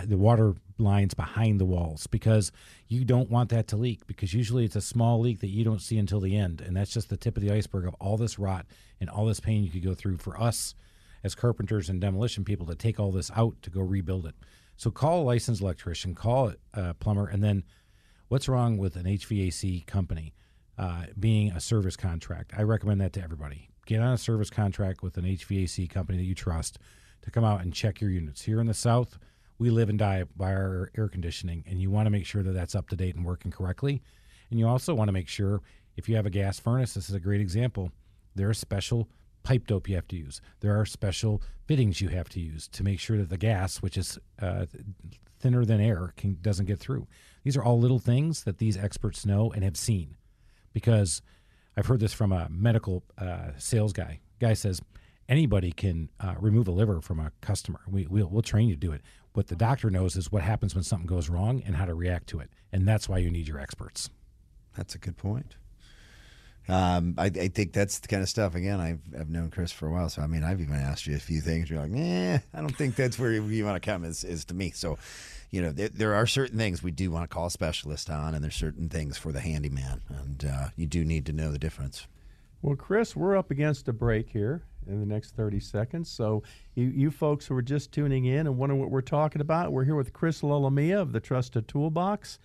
[0.06, 2.52] the water lines behind the walls, because
[2.88, 4.06] you don't want that to leak.
[4.08, 6.92] Because usually it's a small leak that you don't see until the end, and that's
[6.92, 8.66] just the tip of the iceberg of all this rot
[9.00, 10.76] and all this pain you could go through for us
[11.24, 14.36] as carpenters and demolition people to take all this out to go rebuild it.
[14.78, 17.64] So call a licensed electrician, call a plumber, and then
[18.28, 20.34] what's wrong with an HVAC company
[20.78, 22.52] uh, being a service contract?
[22.58, 26.24] I recommend that to everybody get on a service contract with an HVAC company that
[26.24, 26.80] you trust
[27.22, 28.44] to come out and check your units.
[28.44, 29.18] Here in the South,
[29.58, 32.52] we live and die by our air conditioning, and you want to make sure that
[32.52, 34.02] that's up to date and working correctly.
[34.50, 35.62] And you also want to make sure
[35.96, 37.92] if you have a gas furnace, this is a great example,
[38.36, 39.08] there are special
[39.44, 40.42] pipe dope you have to use.
[40.60, 43.98] There are special fittings you have to use to make sure that the gas, which
[43.98, 44.66] is uh,
[45.40, 47.08] thinner than air, can, doesn't get through.
[47.44, 50.16] These are all little things that these experts know and have seen
[50.74, 51.22] because–
[51.78, 54.20] I've heard this from a medical uh, sales guy.
[54.40, 54.82] Guy says
[55.28, 57.82] anybody can uh, remove a liver from a customer.
[57.88, 59.02] We, we'll, we'll train you to do it.
[59.34, 62.28] What the doctor knows is what happens when something goes wrong and how to react
[62.28, 62.50] to it.
[62.72, 64.10] And that's why you need your experts.
[64.78, 65.56] That's a good point.
[66.68, 68.56] Um, I, I, think that's the kind of stuff.
[68.56, 71.16] Again, I've, I've known Chris for a while, so I mean, I've even asked you
[71.16, 71.70] a few things.
[71.70, 74.04] You're like, eh, I don't think that's where you want to come.
[74.04, 74.72] Is, is to me.
[74.72, 74.98] So,
[75.52, 78.34] you know, there, there, are certain things we do want to call a specialist on,
[78.34, 81.60] and there's certain things for the handyman, and uh, you do need to know the
[81.60, 82.08] difference.
[82.62, 86.10] Well, Chris, we're up against a break here in the next 30 seconds.
[86.10, 86.44] So,
[86.74, 89.86] you, you folks who are just tuning in and wondering what we're talking about, we're
[89.86, 92.40] here with Chris Lolomia of the Trusted Toolbox,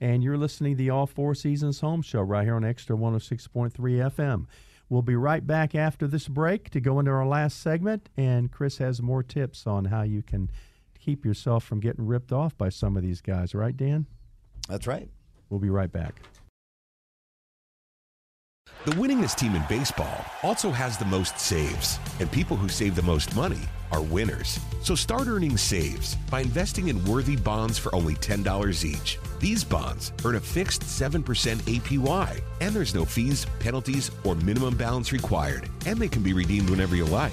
[0.00, 3.72] and you're listening to the All Four Seasons Home Show right here on Extra 106.3
[3.74, 4.46] FM.
[4.88, 8.78] We'll be right back after this break to go into our last segment, and Chris
[8.78, 10.48] has more tips on how you can
[11.06, 14.06] keep yourself from getting ripped off by some of these guys, right, Dan?
[14.68, 15.08] That's right.
[15.48, 16.20] We'll be right back.
[18.84, 23.02] The winningest team in baseball also has the most saves, and people who save the
[23.02, 23.60] most money
[23.92, 24.58] are winners.
[24.82, 29.20] So start earning saves by investing in worthy bonds for only $10 each.
[29.38, 35.12] These bonds earn a fixed 7% APY, and there's no fees, penalties, or minimum balance
[35.12, 37.32] required, and they can be redeemed whenever you like.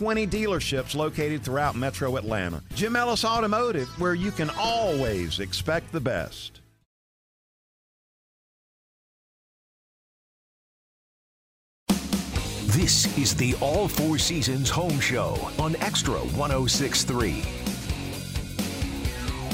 [0.01, 2.63] dealerships located throughout metro Atlanta.
[2.73, 6.61] Jim Ellis Automotive, where you can always expect the best.
[12.71, 17.43] This is the All Four Seasons Home Show on Extra 1063.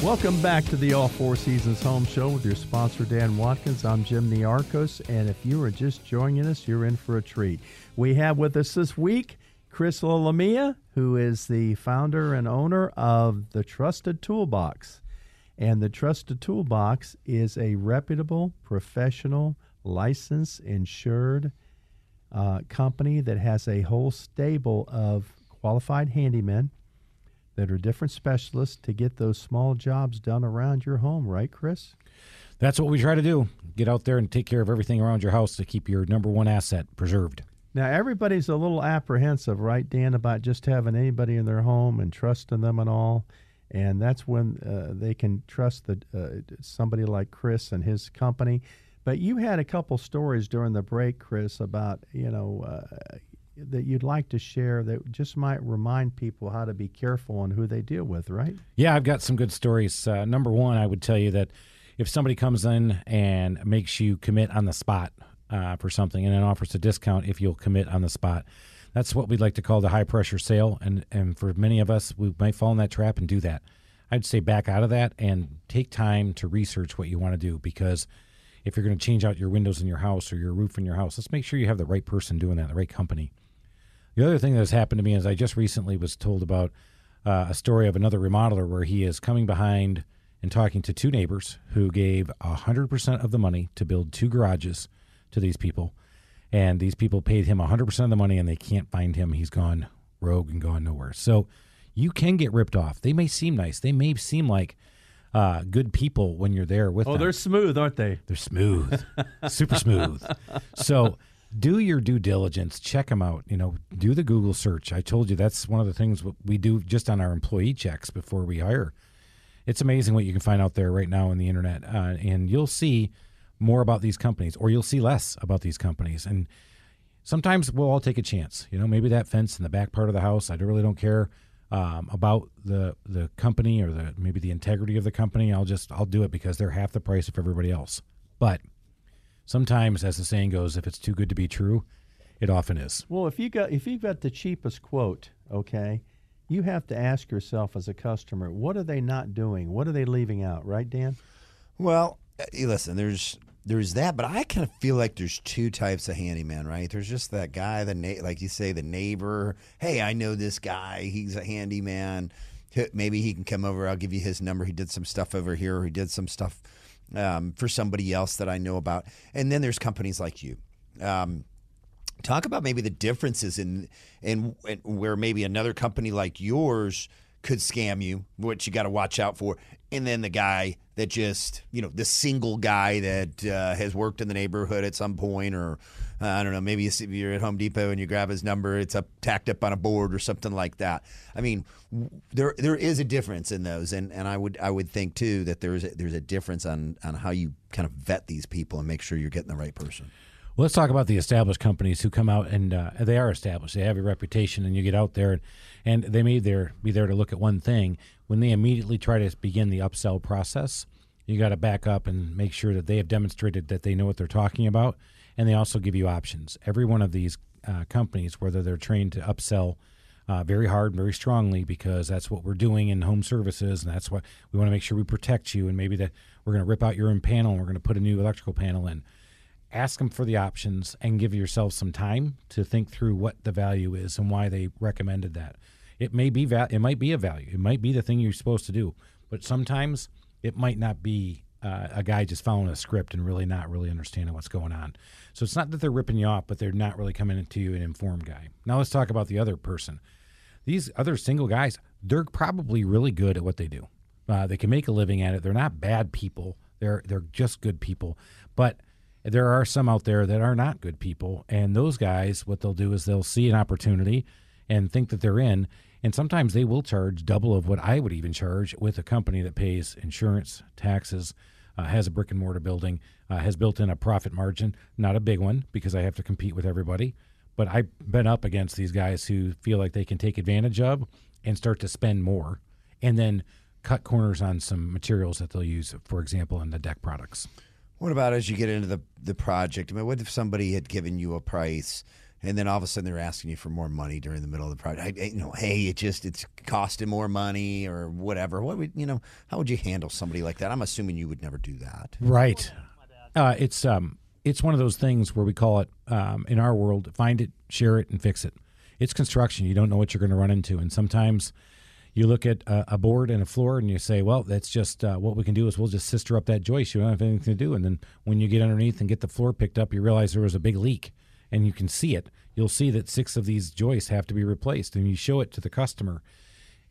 [0.04, 3.84] Welcome back to the All Four Seasons Home Show with your sponsor, Dan Watkins.
[3.84, 7.60] I'm Jim Niarchos, and if you are just joining us, you're in for a treat.
[7.96, 9.38] We have with us this week
[9.78, 15.02] Chris Lolomia, who is the founder and owner of the Trusted Toolbox.
[15.56, 21.52] And the Trusted Toolbox is a reputable, professional, licensed, insured
[22.32, 26.72] uh, company that has a whole stable of qualified handymen
[27.56, 31.94] that are different specialists to get those small jobs done around your home, right, Chris?
[32.58, 33.48] That's what we try to do.
[33.76, 36.30] Get out there and take care of everything around your house to keep your number
[36.30, 37.44] one asset preserved.
[37.78, 42.12] Now, everybody's a little apprehensive, right, Dan, about just having anybody in their home and
[42.12, 43.28] trusting them and all.
[43.70, 48.64] And that's when uh, they can trust the, uh, somebody like Chris and his company.
[49.04, 53.18] But you had a couple stories during the break, Chris, about, you know, uh,
[53.56, 57.52] that you'd like to share that just might remind people how to be careful on
[57.52, 58.56] who they deal with, right?
[58.76, 60.08] Yeah, I've got some good stories.
[60.08, 61.52] Uh, number one, I would tell you that
[62.00, 65.14] if somebody comes in and makes you commit on the spot
[65.50, 68.46] uh, for something and then offers a discount if you'll commit on the spot,
[68.94, 70.78] that's what we'd like to call the high pressure sale.
[70.82, 73.62] And, and for many of us, we might fall in that trap and do that.
[74.10, 77.38] I'd say back out of that and take time to research what you want to
[77.38, 78.08] do because
[78.64, 80.86] if you're going to change out your windows in your house or your roof in
[80.86, 83.32] your house, let's make sure you have the right person doing that, the right company.
[84.16, 86.72] The other thing that has happened to me is I just recently was told about
[87.26, 90.04] uh, a story of another remodeler where he is coming behind
[90.42, 94.88] and talking to two neighbors who gave 100% of the money to build two garages
[95.32, 95.94] to these people.
[96.52, 99.34] And these people paid him 100% of the money and they can't find him.
[99.34, 99.88] He's gone
[100.22, 101.14] rogue and gone nowhere.
[101.14, 101.48] So
[101.94, 103.02] you can get ripped off.
[103.02, 104.78] They may seem nice, they may seem like
[105.34, 107.22] uh, good people when you're there with oh, them.
[107.22, 108.20] they're smooth, aren't they?
[108.28, 109.04] They're smooth,
[109.48, 110.24] super smooth.
[110.76, 111.18] So
[111.58, 112.80] do your due diligence.
[112.80, 113.44] Check them out.
[113.48, 114.92] You know, do the Google search.
[114.92, 118.10] I told you that's one of the things we do just on our employee checks
[118.10, 118.94] before we hire.
[119.66, 122.50] It's amazing what you can find out there right now on the internet, uh, and
[122.50, 123.12] you'll see
[123.60, 126.26] more about these companies, or you'll see less about these companies.
[126.26, 126.48] And
[127.24, 128.68] sometimes we'll all take a chance.
[128.72, 130.50] You know, maybe that fence in the back part of the house.
[130.50, 131.30] I really don't care
[131.72, 135.52] um, about the the company or the maybe the integrity of the company.
[135.52, 138.02] I'll just I'll do it because they're half the price of everybody else.
[138.40, 138.62] But
[139.46, 141.84] sometimes, as the saying goes, if it's too good to be true,
[142.40, 143.06] it often is.
[143.10, 146.02] Well, if you got if you've got the cheapest quote, okay,
[146.48, 149.70] you have to ask yourself as a customer, what are they not doing?
[149.70, 150.66] What are they leaving out?
[150.66, 151.18] Right, Dan?
[151.78, 153.38] Well, uh, listen, there's
[153.68, 156.90] there's that, but I kind of feel like there's two types of handyman, right?
[156.90, 159.58] There's just that guy, the na- like you say, the neighbor.
[159.78, 161.04] Hey, I know this guy.
[161.04, 162.32] He's a handyman.
[162.94, 163.88] Maybe he can come over.
[163.88, 164.64] I'll give you his number.
[164.64, 165.84] He did some stuff over here.
[165.84, 166.62] He did some stuff
[167.14, 169.06] um, for somebody else that I know about.
[169.34, 170.58] And then there's companies like you.
[171.02, 171.44] Um,
[172.24, 173.90] talk about maybe the differences in,
[174.22, 177.10] in, in where maybe another company like yours
[177.42, 179.58] could scam you, what you got to watch out for,
[179.92, 184.20] and then the guy that just you know the single guy that uh, has worked
[184.20, 185.78] in the neighborhood at some point or
[186.20, 188.96] uh, I don't know maybe you're at Home Depot and you grab his number it's
[188.96, 191.04] up tacked up on a board or something like that.
[191.36, 191.66] I mean
[192.34, 193.94] there there is a difference in those.
[193.94, 196.98] And, and I would I would think too that there's a, there's a difference on
[197.04, 199.76] on how you kind of vet these people and make sure you're getting the right
[199.76, 200.12] person
[200.58, 203.76] well, let's talk about the established companies who come out and uh, they are established.
[203.76, 205.40] They have a reputation, and you get out there,
[205.86, 208.00] and, they may there be there to look at one thing.
[208.26, 210.88] When they immediately try to begin the upsell process,
[211.28, 214.08] you got to back up and make sure that they have demonstrated that they know
[214.08, 214.98] what they're talking about,
[215.38, 216.58] and they also give you options.
[216.66, 217.38] Every one of these
[217.68, 219.76] uh, companies, whether they're trained to upsell
[220.28, 223.94] uh, very hard, and very strongly, because that's what we're doing in home services, and
[223.94, 225.68] that's what we want to make sure we protect you.
[225.68, 226.12] And maybe that
[226.44, 228.20] we're going to rip out your own panel, and we're going to put a new
[228.20, 229.04] electrical panel in
[229.72, 233.52] ask them for the options and give yourself some time to think through what the
[233.52, 235.56] value is and why they recommended that.
[236.00, 237.48] It may be va- it might be a value.
[237.52, 238.96] It might be the thing you're supposed to do,
[239.30, 240.10] but sometimes
[240.44, 243.90] it might not be uh, a guy just following a script and really not really
[243.90, 244.96] understanding what's going on.
[245.34, 247.74] So it's not that they're ripping you off, but they're not really coming into you
[247.74, 248.50] an informed guy.
[248.66, 250.00] Now let's talk about the other person.
[250.66, 253.88] These other single guys, they're probably really good at what they do.
[254.30, 255.42] Uh, they can make a living at it.
[255.42, 256.58] They're not bad people.
[256.80, 258.18] They're they're just good people.
[258.56, 258.78] But
[259.32, 262.74] there are some out there that are not good people, and those guys, what they'll
[262.74, 264.26] do is they'll see an opportunity
[264.70, 265.68] and think that they're in,
[266.02, 269.42] and sometimes they will charge double of what I would even charge with a company
[269.42, 271.34] that pays insurance, taxes,
[271.78, 273.00] uh, has a brick and mortar building,
[273.30, 276.24] uh, has built in a profit margin, not a big one because I have to
[276.24, 277.14] compete with everybody.
[277.56, 281.04] But I've been up against these guys who feel like they can take advantage of
[281.44, 282.60] and start to spend more
[283.02, 283.44] and then
[283.84, 287.48] cut corners on some materials that they'll use, for example, in the deck products.
[288.00, 289.92] What about as you get into the the project?
[289.92, 292.04] I mean, what if somebody had given you a price
[292.44, 294.70] and then all of a sudden they're asking you for more money during the middle
[294.70, 295.20] of the project?
[295.20, 298.62] I, you know, hey, it just it's costing more money or whatever.
[298.62, 299.22] What would you know?
[299.48, 300.72] How would you handle somebody like that?
[300.72, 302.16] I'm assuming you would never do that.
[302.20, 302.72] Right.
[303.36, 306.74] Uh, it's um it's one of those things where we call it um, in our
[306.74, 308.54] world find it, share it, and fix it.
[309.00, 309.66] It's construction.
[309.66, 311.54] You don't know what you're going to run into, and sometimes
[312.18, 315.04] you look at a, a, board and a floor and you say, well, that's just
[315.04, 316.96] uh, what we can do is we'll just sister up that joist.
[316.96, 317.76] You don't have anything to do.
[317.76, 320.42] And then when you get underneath and get the floor picked up, you realize there
[320.42, 321.12] was a big leak
[321.52, 322.32] and you can see it.
[322.56, 325.52] You'll see that six of these joists have to be replaced and you show it
[325.52, 326.24] to the customer.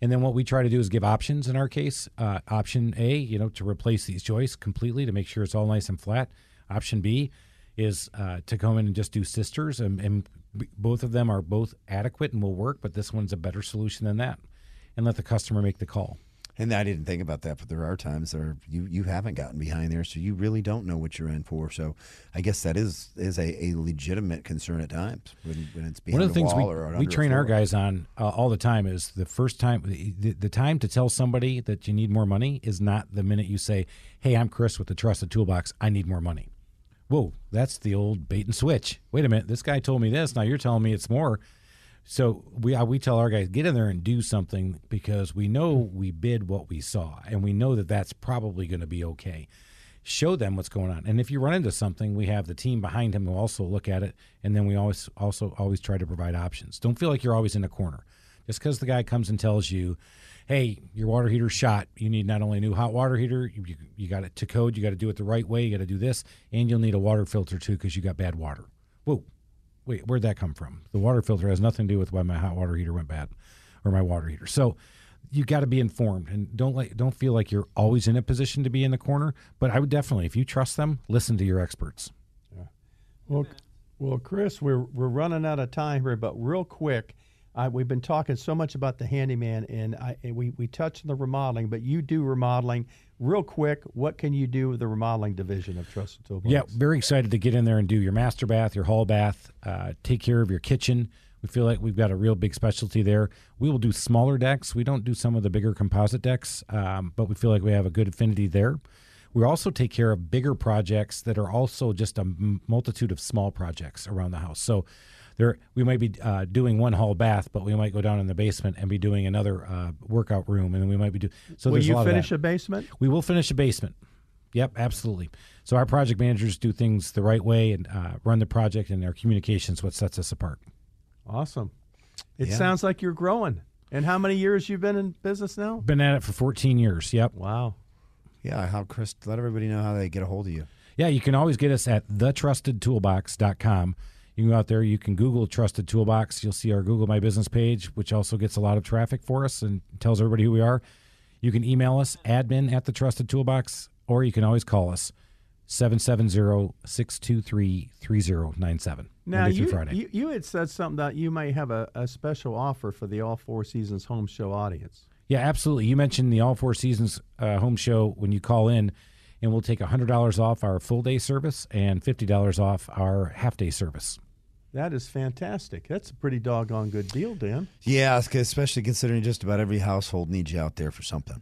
[0.01, 2.09] And then what we try to do is give options in our case.
[2.17, 5.67] Uh, option A, you know, to replace these joists completely to make sure it's all
[5.67, 6.31] nice and flat.
[6.71, 7.33] Option B
[7.77, 10.29] is uh, to come in and just do sisters, and, and
[10.79, 14.07] both of them are both adequate and will work, but this one's a better solution
[14.07, 14.39] than that.
[14.97, 16.19] And let the customer make the call.
[16.59, 19.59] And I didn't think about that, but there are times that you you haven't gotten
[19.59, 21.71] behind there, so you really don't know what you're in for.
[21.71, 21.95] So
[22.35, 26.21] I guess that is is a, a legitimate concern at times when, when it's behind
[26.21, 29.11] One of the things we, we train our guys on uh, all the time is
[29.11, 32.81] the first time the, the time to tell somebody that you need more money is
[32.81, 33.87] not the minute you say,
[34.21, 35.75] "Hey, I'm Chris with the Trusted Toolbox.
[35.79, 36.49] I need more money."
[37.09, 38.99] Whoa, that's the old bait and switch.
[39.13, 40.35] Wait a minute, this guy told me this.
[40.35, 41.39] Now you're telling me it's more.
[42.09, 45.49] So we uh, we tell our guys get in there and do something because we
[45.49, 49.05] know we bid what we saw and we know that that's probably going to be
[49.05, 49.49] okay.
[50.05, 52.81] Show them what's going on, and if you run into something, we have the team
[52.81, 56.07] behind him who also look at it, and then we always also always try to
[56.07, 56.79] provide options.
[56.79, 58.05] Don't feel like you're always in a corner.
[58.47, 59.97] Just because the guy comes and tells you,
[60.47, 61.89] "Hey, your water heater's shot.
[61.97, 63.65] You need not only a new hot water heater, you,
[63.97, 64.77] you got it to code.
[64.77, 65.65] You got to do it the right way.
[65.65, 68.17] You got to do this, and you'll need a water filter too because you got
[68.17, 68.67] bad water."
[69.03, 69.25] Whoa,
[69.87, 70.83] wait, where'd that come from?
[70.93, 73.29] The water filter has nothing to do with why my hot water heater went bad
[73.85, 74.47] or my water heater.
[74.47, 74.77] So
[75.31, 78.23] you got to be informed and don't like don't feel like you're always in a
[78.23, 79.35] position to be in the corner.
[79.59, 82.11] But I would definitely, if you trust them, listen to your experts.
[83.29, 83.47] Well,
[83.99, 87.15] well, Chris, we're we're running out of time here, but real quick,
[87.73, 91.09] We've been talking so much about the handyman, and I and we we touched on
[91.09, 92.87] the remodeling, but you do remodeling.
[93.19, 96.51] Real quick, what can you do with the remodeling division of Trusted Toolbox?
[96.51, 99.51] Yeah, very excited to get in there and do your master bath, your hall bath,
[99.63, 101.09] uh, take care of your kitchen.
[101.41, 103.31] We feel like we've got a real big specialty there.
[103.59, 104.75] We will do smaller decks.
[104.75, 107.73] We don't do some of the bigger composite decks, um, but we feel like we
[107.73, 108.79] have a good affinity there.
[109.33, 112.25] We also take care of bigger projects that are also just a
[112.67, 114.61] multitude of small projects around the house.
[114.61, 114.85] So
[115.37, 118.27] there, we might be uh, doing one hall bath, but we might go down in
[118.27, 121.33] the basement and be doing another uh, workout room, and then we might be doing.
[121.59, 122.49] So Will there's a you lot finish of that.
[122.49, 122.87] a basement?
[123.01, 123.95] We will finish a basement.
[124.55, 125.29] Yep, absolutely.
[125.65, 129.05] So our project managers do things the right way and uh, run the project, and
[129.05, 130.59] our communications what sets us apart.
[131.27, 131.71] Awesome.
[132.39, 132.57] It Yeah.
[132.57, 133.61] sounds like you're growing.
[133.93, 135.79] And how many years you've been in business now?
[135.81, 137.13] Been at it for 14 years.
[137.13, 137.35] Yep.
[137.35, 137.75] Wow.
[138.43, 139.15] Yeah, how Chris?
[139.27, 140.67] Let everybody know how they get a hold of you.
[140.97, 143.97] Yeah, you can always get us at thetrustedtoolbox.com.
[144.37, 146.45] You can go out there, you can Google Trusted Toolbox.
[146.45, 149.47] You'll see our Google My Business page, which also gets a lot of traffic for
[149.47, 150.83] us and tells everybody who we are.
[151.41, 155.11] You can email us, admin at the Trusted Toolbox, or you can always call us
[155.67, 159.09] 770 623 3097.
[159.25, 159.97] Now Monday you, Friday.
[159.97, 163.23] you you had said something that you might have a, a special offer for the
[163.23, 165.07] All Four Seasons home show audience.
[165.29, 165.87] Yeah, absolutely.
[165.87, 168.93] You mentioned the All Four Seasons uh, home show when you call in,
[169.43, 173.71] and we'll take $100 off our full day service and $50 off our half day
[173.71, 174.19] service.
[174.77, 175.89] That is fantastic.
[175.89, 177.67] That's a pretty doggone good deal, Dan.
[177.85, 181.41] Yeah, especially considering just about every household needs you out there for something.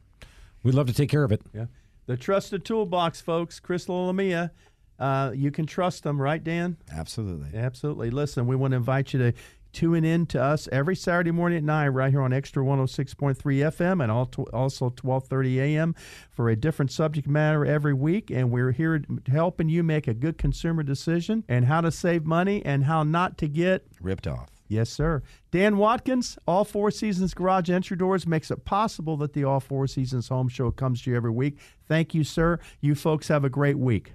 [0.63, 1.43] We'd love to take care of it.
[1.53, 1.67] Yeah.
[2.07, 3.59] The trusted toolbox, folks.
[3.59, 4.53] Chris Lamia.
[5.01, 6.77] Uh, you can trust them, right, Dan?
[6.93, 7.59] Absolutely.
[7.59, 8.11] Absolutely.
[8.11, 9.33] Listen, we want to invite you to
[9.75, 14.03] tune in to us every Saturday morning at 9 right here on Extra 106.3 FM
[14.03, 15.95] and also 1230 AM
[16.31, 18.31] for a different subject matter every week.
[18.31, 22.65] And we're here helping you make a good consumer decision and how to save money
[22.65, 24.51] and how not to get Ripped off.
[24.69, 25.23] Yes, sir.
[25.51, 29.87] Dan Watkins, All Four Seasons Garage Entry Doors makes it possible that the All Four
[29.87, 31.59] Seasons Home Show comes to you every week.
[31.87, 32.59] Thank you, sir.
[32.81, 34.15] You folks have a great week.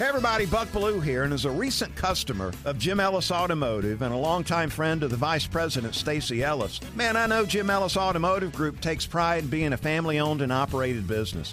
[0.00, 4.14] Hey everybody, Buck Belue here, and as a recent customer of Jim Ellis Automotive and
[4.14, 8.50] a longtime friend of the Vice President Stacy Ellis, man, I know Jim Ellis Automotive
[8.54, 11.52] Group takes pride in being a family-owned and operated business.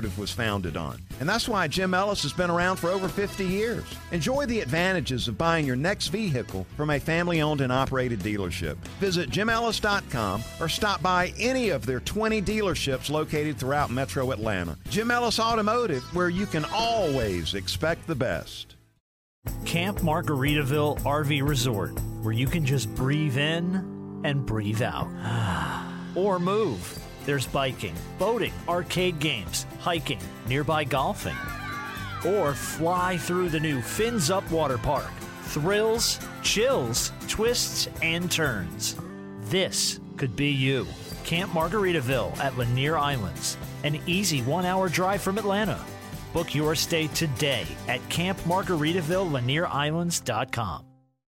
[0.01, 0.99] Automotive was founded on.
[1.19, 3.83] And that's why Jim Ellis has been around for over 50 years.
[4.11, 8.75] Enjoy the advantages of buying your next vehicle from a family owned and operated dealership.
[8.99, 14.77] Visit jimellis.com or stop by any of their 20 dealerships located throughout metro Atlanta.
[14.89, 18.75] Jim Ellis Automotive, where you can always expect the best.
[19.65, 25.07] Camp Margaritaville RV Resort, where you can just breathe in and breathe out.
[26.15, 27.00] or move.
[27.25, 31.37] There's biking, boating, arcade games, hiking, nearby golfing.
[32.25, 35.11] Or fly through the new Fins Up Water Park.
[35.43, 38.95] Thrills, chills, twists, and turns.
[39.41, 40.87] This could be you.
[41.23, 45.79] Camp Margaritaville at Lanier Islands, an easy one hour drive from Atlanta.
[46.33, 50.90] Book your stay today at campmargaritavillelanierislands.com.